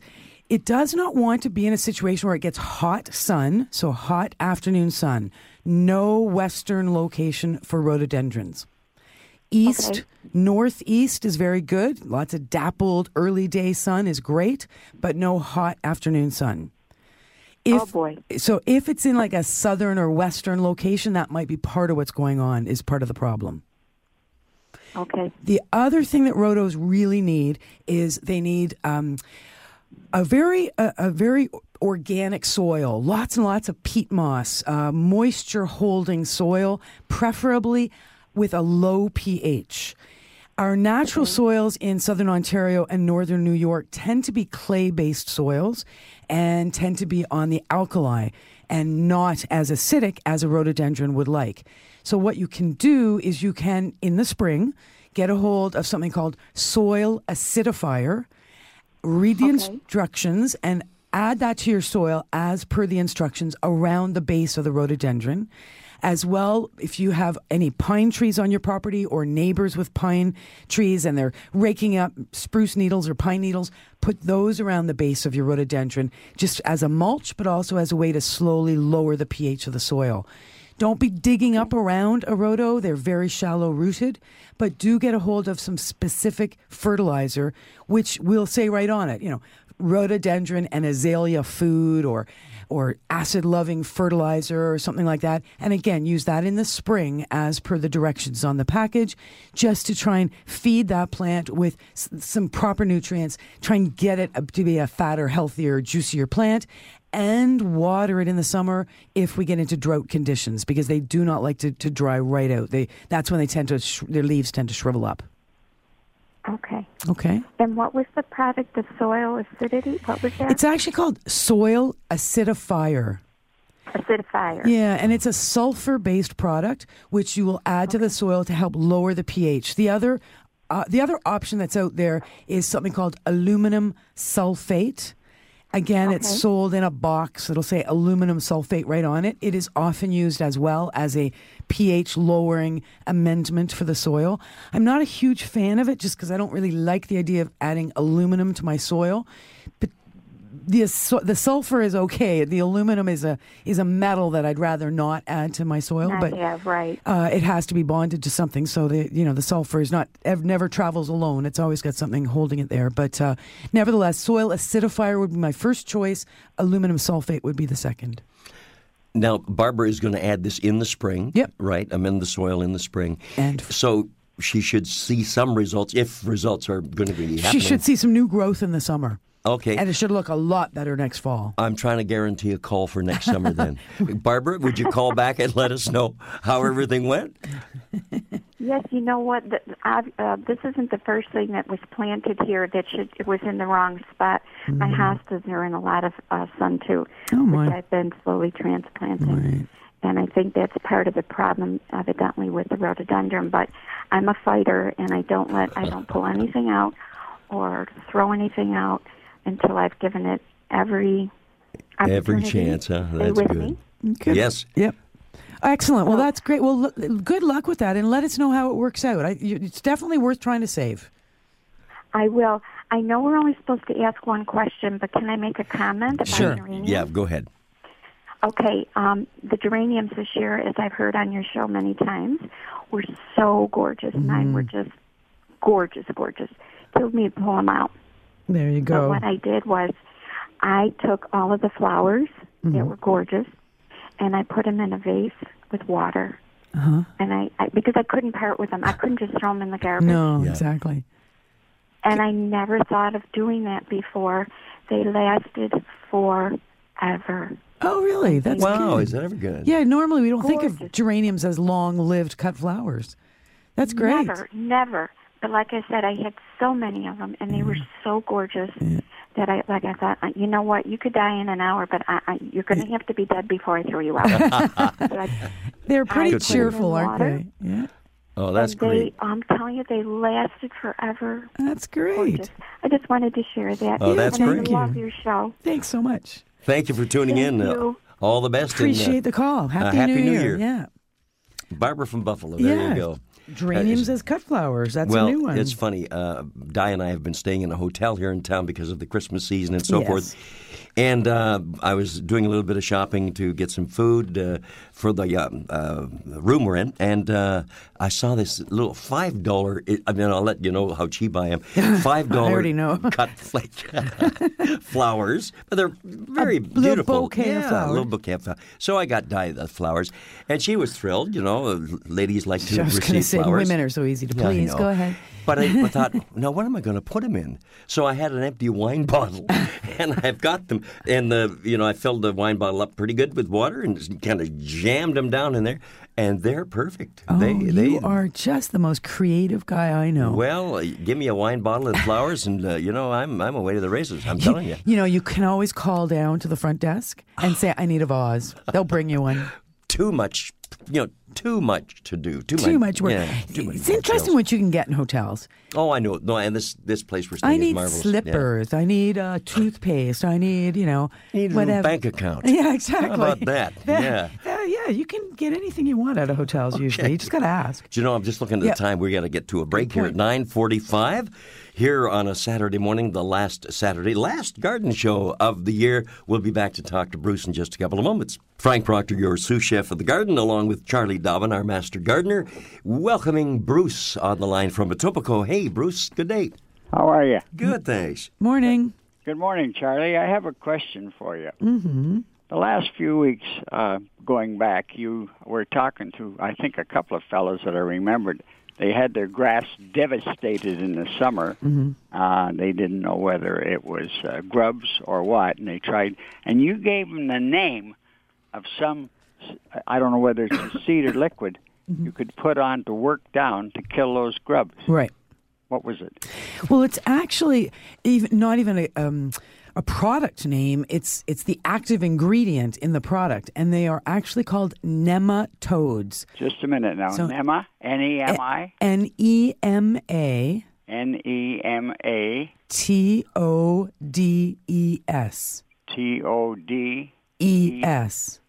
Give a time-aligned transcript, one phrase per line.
[0.49, 3.91] It does not want to be in a situation where it gets hot sun, so
[3.93, 5.32] hot afternoon sun.
[5.63, 8.65] No western location for rhododendrons.
[9.49, 10.04] East, Okay.
[10.34, 12.06] northeast is very good.
[12.06, 14.67] Lots of dappled early day sun is great,
[14.99, 16.71] but no hot afternoon sun.
[17.65, 18.17] Oh, if, Oh, boy.
[18.38, 21.97] So if it's in like a southern or western location, that might be part of
[21.97, 22.65] what's going on.
[22.67, 23.63] Is part of the problem.
[24.95, 25.32] Okay.
[25.43, 29.17] The other thing that rhodos really need is they need um,
[30.13, 31.49] a very a, a very
[31.82, 37.91] organic soil, lots and lots of peat moss, uh, moisture holding soil, preferably
[38.36, 39.95] with a low pH.
[40.58, 45.27] Our natural soils in southern Ontario and northern New York tend to be clay based
[45.27, 45.86] soils
[46.30, 48.30] and tend to be on the alkali
[48.71, 51.67] and not as acidic as a rhododendron would like.
[52.01, 54.73] So, what you can do is you can, in the spring,
[55.13, 58.25] get a hold of something called soil acidifier
[59.03, 59.53] read the Okay.
[59.73, 64.63] instructions and add that to your soil as per the instructions around the base of
[64.63, 65.49] the rhododendron.
[66.04, 70.36] As well, if you have any pine trees on your property or neighbors with pine
[70.68, 73.70] trees and they're raking up spruce needles or pine needles,
[74.02, 77.92] put those around the base of your rhododendron just as a mulch, but also as
[77.92, 80.28] a way to slowly lower the pH of the soil.
[80.80, 82.82] Don't be digging up around a rhodo.
[82.82, 84.18] They're very shallow rooted,
[84.58, 87.54] but do get a hold of some specific fertilizer,
[87.86, 89.42] which will say right on it, you know,
[89.78, 92.26] rhododendron and azalea food or
[92.71, 95.43] or acid loving fertilizer or something like that.
[95.60, 99.17] And again, use that in the spring as per the directions on the package,
[99.53, 104.19] just to try and feed that plant with s- some proper nutrients, try and get
[104.19, 106.65] it to be a fatter, healthier, juicier plant
[107.13, 111.25] and water it in the summer if we get into drought conditions because they do
[111.25, 112.69] not like to, to dry right out.
[112.69, 115.21] They that's when they tend to sh- their leaves tend to shrivel up.
[116.49, 116.88] Okay.
[117.08, 117.41] Okay.
[117.60, 118.73] And what was the product?
[118.73, 119.99] The soil acidity?
[120.06, 120.51] What was that?
[120.51, 123.19] It's actually called soil acidifier.
[123.88, 124.65] acidifier.
[124.65, 128.54] Yeah, and it's a sulfur based product which you will add to the soil to
[128.54, 129.75] help lower the pH.
[129.75, 130.19] The other
[130.71, 135.13] uh, the other option that's out there is something called aluminum sulfate.
[135.73, 137.49] Again, it's sold in a box.
[137.49, 139.38] It'll say aluminum sulfate right on it.
[139.39, 141.31] It is often used as well as a
[141.69, 144.41] pH lowering amendment for the soil.
[144.73, 147.41] I'm not a huge fan of it just because I don't really like the idea
[147.41, 149.25] of adding aluminum to my soil.
[150.71, 152.43] But the the sulfur is okay.
[152.45, 156.10] The aluminum is a is a metal that I'd rather not add to my soil.
[156.10, 156.99] Not but have, right.
[157.05, 158.65] uh, it has to be bonded to something.
[158.65, 161.45] So the you know the sulfur is not ev- never travels alone.
[161.45, 162.89] It's always got something holding it there.
[162.89, 163.36] But uh,
[163.73, 166.25] nevertheless, soil acidifier would be my first choice.
[166.57, 168.21] Aluminum sulfate would be the second.
[169.13, 171.34] Now, Barbara is going to add this in the spring.
[171.36, 171.53] Yep.
[171.57, 171.88] Right?
[171.91, 173.17] Amend the soil in the spring.
[173.36, 177.62] And- so she should see some results if results are going to be happening.
[177.62, 179.75] She should see some new growth in the summer, Okay.
[179.77, 181.54] and it should look a lot better next fall.
[181.58, 183.80] I'm trying to guarantee a call for next summer then.
[183.99, 187.36] Barbara, would you call back and let us know how everything went?
[188.60, 189.49] Yes, you know what?
[189.49, 193.26] The, I've, uh, this isn't the first thing that was planted here that should it
[193.26, 194.43] was in the wrong spot.
[194.68, 197.39] My hostas are in a lot of uh, sun too, Mm-hmm.
[197.39, 197.66] Oh, my.
[197.66, 199.57] which I've been slowly transplanting.
[199.59, 199.68] Right.
[200.03, 203.49] And I think that's part of the problem, evidently, with the rhododendron.
[203.49, 203.70] But
[204.11, 206.93] I'm a fighter, and I don't let I don't pull anything out
[207.49, 209.01] or throw anything out
[209.46, 211.30] until I've given it every
[212.00, 213.06] Every chance, huh?
[213.14, 213.58] That's with good.
[213.58, 213.78] me.
[214.20, 214.36] Good.
[214.36, 214.66] Yes.
[214.76, 214.96] Yep.
[215.62, 216.08] Excellent.
[216.08, 216.62] Well, that's great.
[216.64, 219.24] Well, l- good luck with that, and let us know how it works out.
[219.24, 221.12] I, you, it's definitely worth trying to save.
[222.16, 222.62] I will.
[222.89, 226.16] I know we're only supposed to ask one question, but can I make a comment
[226.16, 226.56] about Sure.
[226.56, 226.89] geraniums?
[226.89, 227.48] Yeah, go ahead.
[228.44, 232.39] Okay, um, the geraniums this year, as I've heard on your show many times,
[232.89, 233.04] were
[233.36, 234.16] so gorgeous.
[234.16, 234.89] Mine were just
[235.62, 236.50] gorgeous, gorgeous.
[236.98, 237.92] Killed me to pull them out.
[238.54, 239.10] There you But go.
[239.10, 239.91] what I did was,
[240.62, 242.28] I took all of the flowers
[242.64, 243.47] that were gorgeous,
[244.20, 245.32] and I put them in a vase
[245.72, 246.39] with water.
[246.76, 247.04] Uh-huh.
[247.20, 249.72] And I, I because I couldn't part with them, I couldn't just throw them in
[249.72, 250.08] the garbage.
[250.08, 250.52] No, Yeah.
[250.52, 251.04] exactly.
[252.04, 254.47] And I never thought of doing that before.
[254.89, 255.74] They lasted
[256.10, 257.58] forever.
[257.82, 258.39] Oh, really?
[258.39, 259.04] That's wow, good.
[259.04, 259.68] is that ever good?
[259.68, 263.16] Yeah, normally we don't think of geraniums as long-lived cut flowers.
[263.76, 264.28] That's great.
[264.28, 265.12] Never, never.
[265.42, 268.70] But like I said, I had so many of them, and they were so gorgeous
[269.36, 270.86] that I, like I thought, uh, you know what?
[270.86, 273.26] You could die in an hour, but I, I, you're going to have to be
[273.26, 274.30] dead before I throw you out.
[274.78, 275.52] I-
[275.88, 277.44] They're pretty put them in cheerful, aren't water.
[277.60, 277.70] they?
[277.70, 277.88] Yeah,
[278.38, 279.16] Oh, that's and they, great.
[279.20, 281.50] I'm telling you, they lasted forever.
[281.58, 282.16] that's great.
[282.16, 282.50] Gorgeous.
[282.84, 283.98] I just wanted to share that.
[284.02, 284.70] Oh, that's and great.
[284.70, 285.54] I love your show.
[285.64, 286.44] Thanks so much.
[286.64, 287.62] Thank you for tuning Thank in.
[287.62, 287.98] Uh, you.
[288.22, 288.74] all the best.
[288.80, 289.68] and, uh, Appreciate the call.
[289.70, 290.42] Happy, Happy New, New Year.
[290.42, 290.58] Year.
[290.60, 290.86] Yeah.
[291.72, 292.58] Barbara from Buffalo.
[292.58, 292.89] There yeah.
[292.89, 293.18] you go.
[293.54, 294.94] Geraniums Uh, as cut flowers.
[294.94, 295.58] That's well, a new one.
[295.58, 296.08] it's funny.
[296.10, 299.00] Uh, Di and I have been staying in a hotel here in town because of
[299.00, 300.08] the Christmas season and so Yes.
[300.08, 300.36] forth.
[300.98, 304.58] And uh, I was doing a little bit of shopping to get some food uh,
[304.92, 307.64] for the uh, uh, room we're in, and uh,
[308.00, 309.84] I saw this little five dollar.
[310.06, 311.60] I mean, I'll let you know how cheap I am.
[312.02, 312.98] Five dollar already know.
[313.12, 313.72] cut flake
[314.82, 317.22] flowers, but they're very little beautiful.
[317.22, 318.60] bouquet of yeah, a little bouquet of flowers.
[318.78, 320.12] So I got Di the flowers,
[320.50, 321.34] and she was thrilled.
[321.36, 323.68] You know, uh, ladies like to I was receive going to say flowers.
[323.70, 324.72] women are so easy to Yeah, please.
[324.72, 324.78] know.
[324.78, 325.16] Go ahead.
[325.46, 327.60] But I, I thought, now what am I going to put them in?
[327.88, 329.46] So I had an empty wine bottle,
[329.98, 330.84] and I've got them.
[331.08, 333.98] And the, you know, I filled the wine bottle up pretty good with water and
[333.98, 335.80] just kind of jammed them down in there,
[336.18, 337.24] and they're perfect.
[337.28, 340.32] Oh, they, they, you are just the most creative guy I know.
[340.32, 343.74] Well, give me a wine bottle and flowers, and uh, you know, I'm I'm away
[343.74, 344.26] to the races.
[344.28, 344.78] I'm telling you.
[344.86, 348.02] You know, you can always call down to the front desk and say, "I need
[348.02, 349.52] a vase." They'll bring you one.
[349.88, 350.54] Too much,
[350.89, 352.41] you know, too much to do.
[352.41, 353.11] Too, Too much work.
[353.13, 354.29] Yeah, too it's interesting details.
[354.34, 355.47] what you can get in hotels.
[355.74, 356.19] Oh, I know.
[356.22, 357.95] No, and this this place we're staying I is need marvelous.
[358.05, 358.11] Yeah.
[358.11, 358.74] slippers.
[358.74, 360.26] I need uh, toothpaste.
[360.26, 361.84] I need, you know, Need a whatever.
[361.84, 362.45] bank account.
[362.51, 363.07] Yeah, exactly.
[363.09, 363.74] How about that?
[363.88, 364.30] Yeah.
[364.45, 367.11] Uh, yeah, you can get anything you want out of hotels usually.
[367.11, 367.89] You just got to ask.
[367.89, 368.74] Do you know, I'm just looking at Yeah.
[368.74, 368.99] the time.
[368.99, 371.30] We got to get to a break here at 9:45
[371.74, 376.05] here on a Saturday morning, the last Saturday, last garden show of the year.
[376.28, 378.38] We'll be back to talk to Bruce in just a couple of moments.
[378.57, 382.45] Frank Proctor, your sous chef of the garden, along with Charlie Dobbin, our master gardener,
[382.84, 385.47] welcoming Bruce on the line from Etobicoke.
[385.47, 386.51] Hey, Bruce, good day.
[386.93, 387.39] How are you?
[387.55, 388.32] Good, thanks.
[388.39, 388.93] Morning.
[389.26, 390.18] Good morning, Charlie.
[390.18, 391.51] I have a question for you.
[391.62, 392.20] Mm-hmm.
[392.49, 397.16] The last few weeks, uh, going back, you were talking to, I think, a couple
[397.16, 398.43] of fellows that I remembered.
[398.78, 401.55] They had their grass devastated in the summer.
[401.64, 401.91] Mm-hmm.
[402.12, 406.16] Uh, they didn't know whether it was uh, grubs or what, and they tried.
[406.43, 407.95] And you gave them the name
[408.53, 409.09] of some,
[409.88, 411.57] I don't know whether it's a seed or liquid,
[411.99, 414.74] you could put on to work down to kill those grubs.
[414.88, 415.12] Right.
[415.72, 416.28] What was it?
[416.69, 417.72] Well, it's actually
[418.03, 419.32] even not even a um,
[419.74, 420.86] a product name.
[420.89, 426.26] It's it's the active ingredient in the product, and they are actually called nematodes.
[426.38, 427.11] Just a minute now.
[427.11, 433.24] So- NEMA, N E M I, N e m a N E M A t
[433.34, 435.63] o d e s
[435.95, 438.41] T O D e s.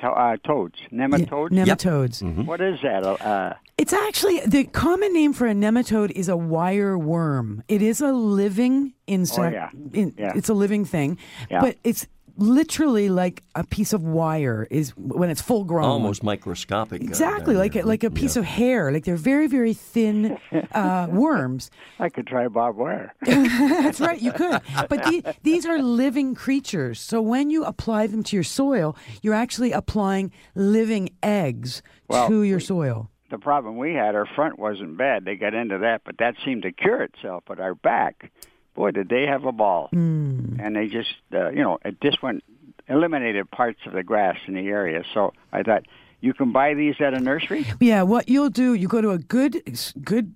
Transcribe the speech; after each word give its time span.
to- 0.00 0.06
uh, 0.06 0.36
toads. 0.46 0.78
Nematodes. 0.92 1.50
Nematodes. 1.50 2.46
What 2.46 2.60
is 2.60 2.78
that? 2.84 3.04
Uh, 3.04 3.54
It's 3.78 3.92
actually 3.92 4.40
the 4.40 4.64
common 4.64 5.12
name 5.14 5.32
for 5.32 5.46
a 5.46 5.52
nematode 5.54 6.10
is 6.10 6.28
a 6.28 6.36
wire 6.36 6.98
worm. 6.98 7.62
It 7.68 7.80
is 7.80 8.00
a 8.00 8.12
living 8.12 8.92
insect. 9.06 9.38
Oh, 9.38 9.50
yeah. 9.50 9.70
in- 9.92 10.14
Yeah. 10.18 10.32
It's 10.34 10.48
a 10.48 10.54
living 10.54 10.84
thing, 10.84 11.16
Yeah. 11.50 11.60
but 11.60 11.76
it's 11.84 12.06
literally 12.40 13.08
like 13.08 13.42
a 13.56 13.64
piece 13.64 13.92
of 13.92 14.02
wire 14.02 14.66
is 14.70 14.90
when 14.96 15.28
it's 15.30 15.40
full 15.42 15.64
grown. 15.64 15.84
Almost 15.84 16.22
microscopic. 16.22 17.02
uh, 17.02 17.04
Exactly, 17.04 17.54
down 17.54 17.62
like 17.62 17.76
a, 17.76 17.82
like 17.82 18.04
a 18.04 18.10
piece 18.10 18.34
Yeah. 18.36 18.40
of 18.40 18.46
hair. 18.46 18.92
Like 18.92 19.04
they're 19.04 19.16
very 19.16 19.46
very 19.48 19.74
thin 19.74 20.38
uh, 20.72 21.06
worms. 21.10 21.70
I 22.00 22.08
could 22.08 22.26
try 22.26 22.46
barbed 22.48 22.78
wire. 22.78 23.12
That's 23.24 24.00
right, 24.00 24.20
you 24.20 24.32
could. 24.32 24.60
But 24.88 25.02
the, 25.04 25.34
these 25.44 25.66
are 25.66 25.78
living 25.82 26.34
creatures. 26.34 27.00
So 27.00 27.20
when 27.22 27.50
you 27.50 27.64
apply 27.64 28.06
them 28.08 28.22
to 28.24 28.36
your 28.36 28.44
soil, 28.44 28.96
you're 29.22 29.34
actually 29.34 29.72
applying 29.72 30.30
living 30.54 31.10
eggs 31.22 31.82
Well, 32.08 32.28
to 32.28 32.42
your 32.42 32.60
soil. 32.60 33.10
The 33.30 33.38
problem 33.38 33.76
we 33.76 33.94
had, 33.94 34.14
our 34.14 34.26
front 34.26 34.58
wasn't 34.58 34.96
bad. 34.96 35.24
They 35.24 35.36
got 35.36 35.54
into 35.54 35.78
that, 35.78 36.02
but 36.04 36.18
that 36.18 36.34
seemed 36.44 36.62
to 36.62 36.72
cure 36.72 37.02
itself. 37.02 37.44
But 37.46 37.60
our 37.60 37.74
back, 37.74 38.30
boy, 38.74 38.90
did 38.92 39.08
they 39.08 39.26
have 39.26 39.44
a 39.44 39.52
ball. 39.52 39.88
Hmm. 39.92 40.56
And 40.60 40.76
they 40.76 40.88
just, 40.88 41.14
uh, 41.32 41.50
you 41.50 41.62
know, 41.62 41.78
it 41.84 42.00
just 42.00 42.22
went, 42.22 42.42
eliminated 42.88 43.50
parts 43.50 43.80
of 43.86 43.92
the 43.92 44.02
grass 44.02 44.38
in 44.46 44.54
the 44.54 44.66
area. 44.66 45.04
So 45.12 45.32
I 45.52 45.62
thought, 45.62 45.84
you 46.20 46.34
can 46.34 46.52
buy 46.52 46.74
these 46.74 46.96
at 47.00 47.14
a 47.14 47.20
nursery? 47.20 47.66
Yeah, 47.80 48.02
what 48.02 48.28
you'll 48.28 48.50
do, 48.50 48.74
you 48.74 48.88
go 48.88 49.00
to 49.00 49.10
a 49.10 49.18
good 49.18 49.62
good 50.02 50.34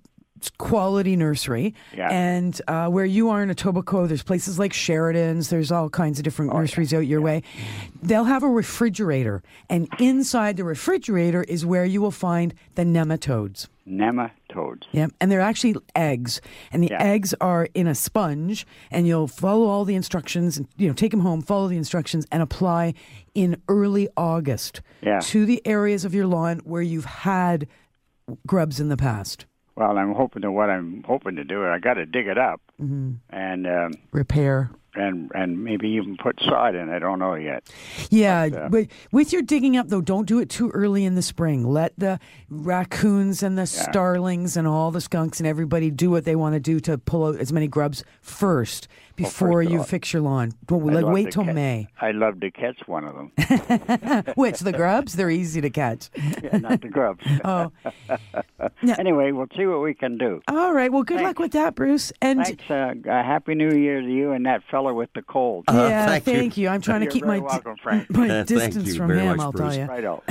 quality 0.51 1.17
nursery. 1.17 1.75
Yeah. 1.97 2.09
And 2.11 2.61
uh, 2.69 2.89
where 2.89 3.05
you 3.05 3.31
are 3.31 3.43
in 3.43 3.49
Etobicoke, 3.51 4.09
there's 4.09 4.23
places 4.23 4.59
like 4.59 4.73
Sheridan's. 4.73 5.51
There's 5.51 5.71
all 5.73 5.89
kinds 5.91 6.19
of 6.19 6.25
different 6.25 6.53
nurseries 6.53 6.93
out 6.95 7.01
your 7.07 7.21
way. 7.21 7.43
They'll 8.03 8.25
have 8.25 8.43
a 8.43 8.49
refrigerator, 8.49 9.43
and 9.71 9.89
inside 9.99 10.57
the 10.57 10.65
refrigerator 10.65 11.43
is 11.45 11.65
where 11.67 11.85
you 11.85 12.01
will 12.01 12.11
find 12.11 12.55
the 12.75 12.83
nematodes. 12.85 13.69
Nematodes. 13.89 14.85
Yep, 14.93 15.13
and 15.21 15.31
they're 15.31 15.41
actually 15.41 15.75
eggs, 15.97 16.41
and 16.73 16.83
the 16.83 16.89
Yeah. 16.91 17.03
eggs 17.03 17.35
are 17.41 17.69
in 17.75 17.87
a 17.87 17.95
sponge, 17.95 18.67
and 18.91 19.07
you'll 19.07 19.27
follow 19.29 19.67
all 19.67 19.85
the 19.85 19.95
instructions, 19.95 20.57
and 20.57 20.67
you 20.77 20.87
know, 20.89 20.95
take 20.95 21.11
them 21.11 21.21
home, 21.21 21.43
follow 21.43 21.69
the 21.69 21.77
instructions, 21.77 22.27
and 22.31 22.43
apply 22.43 22.95
in 23.35 23.57
early 23.69 24.09
August 24.17 24.83
Yeah. 25.03 25.21
to 25.21 25.45
the 25.47 25.61
areas 25.67 26.05
of 26.05 26.15
your 26.15 26.27
lawn 26.27 26.61
where 26.65 26.83
you've 26.83 27.05
had 27.07 27.67
grubs 28.47 28.79
in 28.81 28.89
the 28.89 28.97
past. 28.97 29.47
Well, 29.77 29.97
I'm 29.97 30.13
hoping 30.15 30.43
to 30.43 30.53
what 30.53 30.69
I'm 30.71 31.03
hoping 31.07 31.37
to 31.37 31.45
do. 31.45 31.67
I 31.67 31.79
got 31.79 31.95
to 31.95 32.07
dig 32.07 32.27
it 32.27 32.39
up 32.39 32.61
Mm-hmm. 32.81 33.13
and 33.31 33.67
um, 33.69 33.93
Repair. 34.11 34.71
and 34.95 35.31
and 35.37 35.63
maybe 35.63 35.89
even 35.91 36.17
put 36.17 36.39
sod 36.41 36.75
in. 36.75 36.89
I 36.91 36.99
don't 36.99 37.21
know 37.21 37.35
yet. 37.35 37.63
Yeah, 38.11 38.49
But, 38.49 38.59
uh, 38.63 38.69
but 38.71 38.87
with 39.13 39.33
your 39.33 39.43
digging 39.43 39.77
up 39.77 39.89
though, 39.89 40.01
don't 40.01 40.27
do 40.27 40.41
it 40.41 40.49
too 40.51 40.71
early 40.71 41.05
in 41.05 41.15
the 41.15 41.23
spring. 41.23 41.65
Let 41.65 41.93
the 41.97 42.19
raccoons 42.51 43.43
and 43.43 43.57
the 43.57 43.67
starlings 43.67 44.57
and 44.57 44.67
all 44.67 44.91
the 44.91 45.01
skunks 45.01 45.39
and 45.39 45.47
everybody 45.47 45.91
do 45.91 46.11
what 46.11 46.25
they 46.25 46.35
want 46.37 46.55
to 46.55 46.61
do 46.61 46.81
to 46.81 46.99
pull 46.99 47.25
out 47.27 47.37
as 47.37 47.53
many 47.53 47.69
grubs 47.69 48.03
first 48.21 48.89
before 49.17 49.63
first 49.63 49.71
you 49.71 49.81
off. 49.81 49.89
fix 49.89 50.13
your 50.13 50.23
lawn. 50.23 50.53
Don't 50.67 50.85
like 50.87 51.05
wait 51.07 51.31
till 51.33 51.45
ca- 51.45 51.53
May. 51.53 51.89
I'd 52.01 52.15
love 52.17 52.41
to 52.41 52.51
catch 52.51 52.79
one 52.87 53.05
of 53.05 53.15
them. 53.15 53.33
Which 54.37 54.61
the 54.61 54.73
grubs? 54.73 55.15
They're 55.15 55.31
easy 55.31 55.61
to 55.61 55.71
catch. 55.71 56.11
yeah, 56.43 56.59
not 56.59 56.81
the 56.81 56.89
grubs. 56.89 57.25
Oh. 57.45 57.73
anyway, 58.99 59.33
we'll 59.33 59.47
see 59.57 59.67
what 59.67 59.81
we 59.83 59.95
can 59.95 60.17
do. 60.19 60.41
All 60.49 60.73
right. 60.73 60.93
Well, 60.93 61.03
good 61.03 61.21
luck 61.21 61.39
with 61.39 61.53
that, 61.53 61.75
Bruce. 61.75 62.13
And 62.21 62.45
Thanks. 62.45 62.71
Uh, 62.71 62.95
a 63.07 63.23
happy 63.23 63.55
New 63.55 63.73
Year 63.75 64.01
to 64.01 64.07
you 64.09 64.33
and 64.33 64.47
that 64.47 64.63
fella 64.71 64.95
with 64.95 65.11
the 65.15 65.23
cold. 65.23 65.65
yeah, 65.69 66.07
thank 66.07 66.27
you. 66.27 66.33
thank 66.35 66.57
you. 66.57 66.69
I'm 66.69 66.81
trying 66.81 67.01
to 67.01 67.05
You're 67.07 67.13
keep 67.13 67.25
very 67.25 67.41
my 67.41 67.47
welcome, 67.47 67.77
Frank. 67.83 68.11
my 68.11 68.29
Thank 68.29 68.49
distance 68.49 68.87
you 68.89 68.95
from 68.95 69.11
him. 69.11 69.27
much, 69.29 69.41
I'll 69.41 69.53
Bruce. 69.53 69.75
tell 69.77 69.85
you. 69.85 69.91
Righto. 69.91 70.23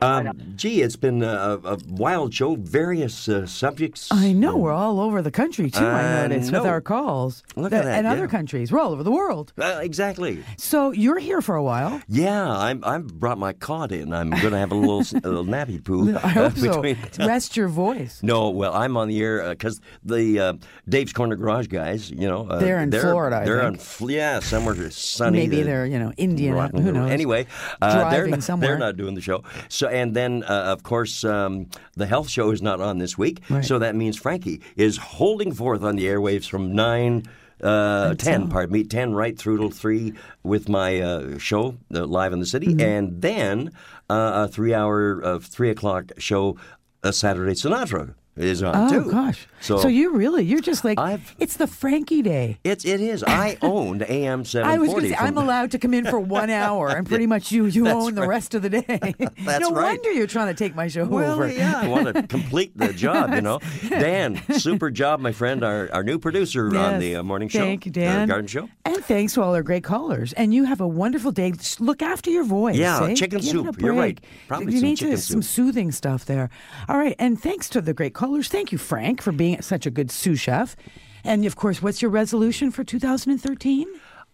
Um, 0.05 0.53
gee, 0.57 0.83
it's 0.83 0.97
been 0.97 1.23
a, 1.23 1.59
a 1.65 1.79
wild 1.89 2.35
show. 2.35 2.57
Various 2.57 3.29
uh, 3.29 3.47
subjects. 3.47 4.09
I 4.11 4.33
know 4.33 4.57
we're 4.57 4.73
all 4.73 5.01
over 5.01 5.23
the 5.23 5.31
country 5.31 5.71
too. 5.71 5.85
I 5.85 6.29
noticed 6.29 6.53
know. 6.53 6.61
with 6.61 6.69
our 6.69 6.81
calls, 6.81 7.43
Look 7.57 7.73
at 7.73 7.85
that, 7.85 7.99
and 7.99 8.07
other 8.07 8.29
countries. 8.29 8.71
We're 8.73 8.81
all 8.81 8.93
over 8.93 9.03
the 9.03 9.11
world. 9.11 9.53
Uh, 9.59 9.81
exactly. 9.83 10.45
So 10.59 10.91
you're 10.93 11.19
here 11.19 11.41
for 11.41 11.57
a 11.57 11.63
while. 11.63 12.01
Yeah, 12.09 12.51
I'm. 12.51 12.85
I've 12.85 13.07
brought 13.19 13.39
my 13.39 13.53
cot 13.53 13.93
in. 13.93 14.13
I'm 14.13 14.31
going 14.31 14.53
to 14.53 14.59
have 14.59 14.73
a 14.73 14.75
little, 14.75 15.01
a 15.01 15.29
little 15.29 15.45
nappy 15.45 15.83
poo. 15.83 16.17
I 16.23 16.29
hope 16.29 16.57
so. 16.57 16.81
between- 16.83 16.99
Rest 17.27 17.57
your 17.57 17.69
voice. 17.69 18.21
No, 18.23 18.51
well, 18.51 18.75
I'm 18.75 18.97
on 18.97 19.09
the 19.09 19.21
air 19.21 19.49
because 19.51 19.81
the 20.05 20.39
uh, 20.41 20.53
Dave's 20.89 21.13
Corner 21.13 21.37
Garage 21.37 21.69
guys, 21.69 22.11
you 22.11 22.29
know, 22.29 22.47
uh, 22.49 22.59
They're 22.59 22.81
in 22.81 22.91
Florida, 22.91 23.37
I 23.39 23.45
They're 23.45 23.61
think. 23.63 23.67
on, 23.75 23.79
Fl- 23.79 24.11
yeah, 24.11 24.41
somewhere 24.41 24.91
sunny. 24.91 25.39
Maybe 25.39 25.63
uh, 25.63 25.65
they're 25.65 25.87
you 25.87 25.99
know 25.99 26.13
Indian. 26.17 26.55
Who 26.71 26.93
knows? 26.93 27.11
Anyway, 27.11 27.47
uh, 27.81 28.11
they're 28.11 28.27
not, 28.27 28.43
somewhere. 28.43 28.71
they're 28.71 28.79
not 28.79 28.97
doing 28.97 29.15
the 29.15 29.21
show. 29.21 29.43
So, 29.69 29.89
and 29.95 30.15
then 30.15 30.43
uh, 30.45 30.73
of 30.75 30.83
course 30.83 31.25
um, 31.25 31.67
the 31.97 32.07
health 32.07 32.29
show 32.29 32.51
is 32.51 32.61
not 32.61 32.81
on 32.81 32.99
this 32.99 33.17
week. 33.17 33.41
Right. 33.49 33.65
So 33.65 33.79
that 33.79 33.95
means 33.95 34.17
Frankie 34.19 34.61
is 34.77 34.97
holding 34.97 35.53
forth 35.55 35.83
on 35.83 35.97
the 35.97 36.07
airwaves 36.07 36.47
from 36.49 36.75
nine. 36.75 37.23
Uh, 37.63 38.15
ten, 38.15 38.49
pardon 38.49 38.73
me, 38.73 38.85
ten 38.85 39.15
right 39.15 39.39
through 39.39 39.57
till 39.59 39.71
three 39.71 40.13
with 40.43 40.69
my 40.69 41.01
uh, 41.01 41.39
show 41.39 41.77
uh, 41.95 42.05
live 42.05 42.33
in 42.35 42.41
the 42.41 42.47
city, 42.47 42.67
Mm-hmm. 42.75 42.81
and 42.81 43.23
then 43.23 43.71
uh, 44.11 44.45
a 44.45 44.49
three-hour, 44.49 45.25
uh, 45.25 45.39
three 45.39 45.71
o'clock 45.71 46.13
show, 46.19 46.57
a 47.03 47.13
Saturday 47.13 47.53
Sinatra 47.55 48.15
is 48.37 48.63
on 48.63 48.75
Oh 48.77 48.89
too. 49.05 49.11
gosh! 49.11 49.47
So, 49.61 49.79
So, 49.79 49.89
you 49.89 50.11
really 50.15 50.45
you're 50.45 50.61
just 50.61 50.85
like 50.85 50.99
I've- 50.99 51.23
it's 51.39 51.57
the 51.57 51.67
Frankie 51.67 52.21
Day. 52.23 52.59
it's 52.65 52.85
it 52.85 53.01
is. 53.01 53.23
I 53.27 53.57
owned 53.63 54.03
AM 54.03 54.45
seven 54.45 54.69
I 54.69 54.79
was 54.79 54.91
going 54.91 55.03
to 55.05 55.09
say 55.11 55.15
I'm 55.17 55.39
allowed 55.39 55.71
to 55.71 55.79
come 55.79 55.95
in 55.95 56.05
for 56.07 56.19
one 56.19 56.51
hour, 56.65 56.89
and 56.89 57.07
pretty 57.07 57.27
much 57.27 57.53
you 57.53 57.67
you 57.67 57.85
That's 57.85 57.95
own 57.97 58.15
the 58.15 58.27
rest 58.27 58.55
of 58.55 58.63
the 58.63 58.71
day. 58.71 58.85
That's 59.45 59.61
no 59.61 59.71
right. 59.71 59.93
wonder 59.95 60.11
you're 60.13 60.27
trying 60.27 60.49
to 60.49 60.55
take 60.55 60.75
my 60.75 60.89
show 60.89 61.05
Well, 61.05 61.33
over. 61.33 61.49
yeah, 61.51 61.81
I 61.81 61.89
want 61.89 62.15
to 62.15 62.23
complete 62.25 62.77
the 62.77 62.93
job, 62.93 63.33
you 63.33 63.41
know. 63.41 63.61
Dan, 63.89 64.41
super 64.59 64.91
job, 64.91 65.21
my 65.21 65.33
friend, 65.33 65.63
our, 65.63 65.89
our 65.93 66.03
new 66.03 66.19
producer 66.19 66.77
on 66.77 66.99
the 66.99 67.17
uh, 67.17 67.23
morning 67.23 67.49
show. 67.49 67.61
Thank 67.61 67.87
you, 67.87 67.93
Dan. 67.93 68.27
Garden 68.29 68.47
Show. 68.49 68.69
And 68.85 69.05
thanks 69.05 69.35
to 69.35 69.43
all 69.43 69.55
our 69.55 69.63
great 69.63 69.85
callers. 69.85 70.33
And 70.33 70.53
you 70.53 70.65
have 70.65 70.81
a 70.81 70.89
wonderful 70.89 71.31
day. 71.31 71.53
Just 71.53 71.81
look 71.81 72.03
after 72.03 72.31
your 72.31 72.45
voice. 72.45 72.77
Yeah, 72.77 73.03
eh? 73.05 73.15
chicken 73.15 73.39
Give 73.41 73.49
soup. 73.49 73.81
You're 73.81 73.95
right. 73.95 74.21
Probably 74.49 74.73
you 74.75 74.81
some 74.97 75.09
need 75.09 75.19
some 75.21 75.43
soothing 75.43 75.93
stuff 75.93 76.25
there. 76.25 76.51
All 76.89 76.99
right. 76.99 77.15
And 77.19 77.41
thanks 77.41 77.69
to 77.71 77.81
the 77.81 77.95
great 77.95 78.13
callers. 78.15 78.24
Thank 78.49 78.73
you, 78.73 78.79
Frank, 78.79 79.23
for 79.23 79.33
being 79.33 79.61
such 79.63 79.87
a 79.87 79.91
good 79.91 80.11
sous 80.11 80.41
chef. 80.41 80.77
And 81.25 81.45
of 81.47 81.57
course, 81.57 81.81
what's 81.83 82.03
your 82.03 82.11
resolution 82.11 82.71
for 82.71 82.85
2013? 82.85 83.87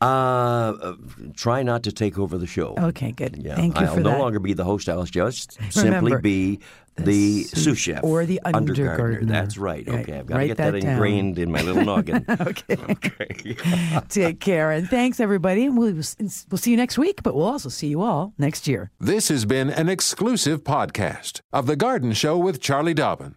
Uh, 0.02 0.04
uh, 0.04 0.94
try 1.36 1.62
not 1.62 1.82
to 1.82 1.92
take 1.92 2.18
over 2.18 2.38
the 2.38 2.46
show. 2.46 2.74
Okay, 2.78 3.12
good. 3.12 3.36
Yeah, 3.36 3.54
Thank 3.54 3.78
you 3.78 3.86
I'll 3.86 3.94
for 3.94 4.00
no 4.00 4.10
that. 4.12 4.18
longer 4.18 4.38
be 4.38 4.54
the 4.54 4.64
host. 4.64 4.88
I'll 4.88 5.04
just 5.04 5.58
simply 5.70 6.16
be 6.22 6.60
the 6.96 7.42
sous 7.44 7.78
chef 7.78 8.02
or 8.02 8.24
the 8.24 8.40
undergardener. 8.44 8.90
undergardener. 8.92 9.32
That's 9.32 9.58
right. 9.58 9.86
Right, 9.86 10.00
Okay, 10.00 10.18
I've 10.18 10.26
got 10.26 10.38
to 10.38 10.46
get 10.46 10.56
that, 10.56 10.70
that 10.72 10.80
down. 10.80 10.92
ingrained 10.92 11.38
in 11.38 11.52
my 11.52 11.60
little 11.60 11.84
noggin. 11.84 12.24
okay. 12.40 12.76
Take 14.08 14.40
care. 14.40 14.70
And 14.70 14.88
thanks, 14.88 15.20
everybody. 15.20 15.66
And 15.66 15.76
we'll, 15.76 15.92
we'll 15.94 16.58
see 16.58 16.70
you 16.70 16.76
next 16.78 16.96
week, 16.96 17.22
but 17.22 17.34
we'll 17.34 17.46
also 17.46 17.68
see 17.68 17.88
you 17.88 18.00
all 18.00 18.32
next 18.38 18.66
year. 18.66 18.90
This 19.00 19.28
has 19.28 19.44
been 19.44 19.68
an 19.70 19.88
exclusive 19.90 20.64
podcast 20.64 21.42
of 21.52 21.66
The 21.66 21.76
Garden 21.76 22.14
Show 22.14 22.38
with 22.38 22.60
Charlie 22.60 22.94
Dobbin. 22.94 23.36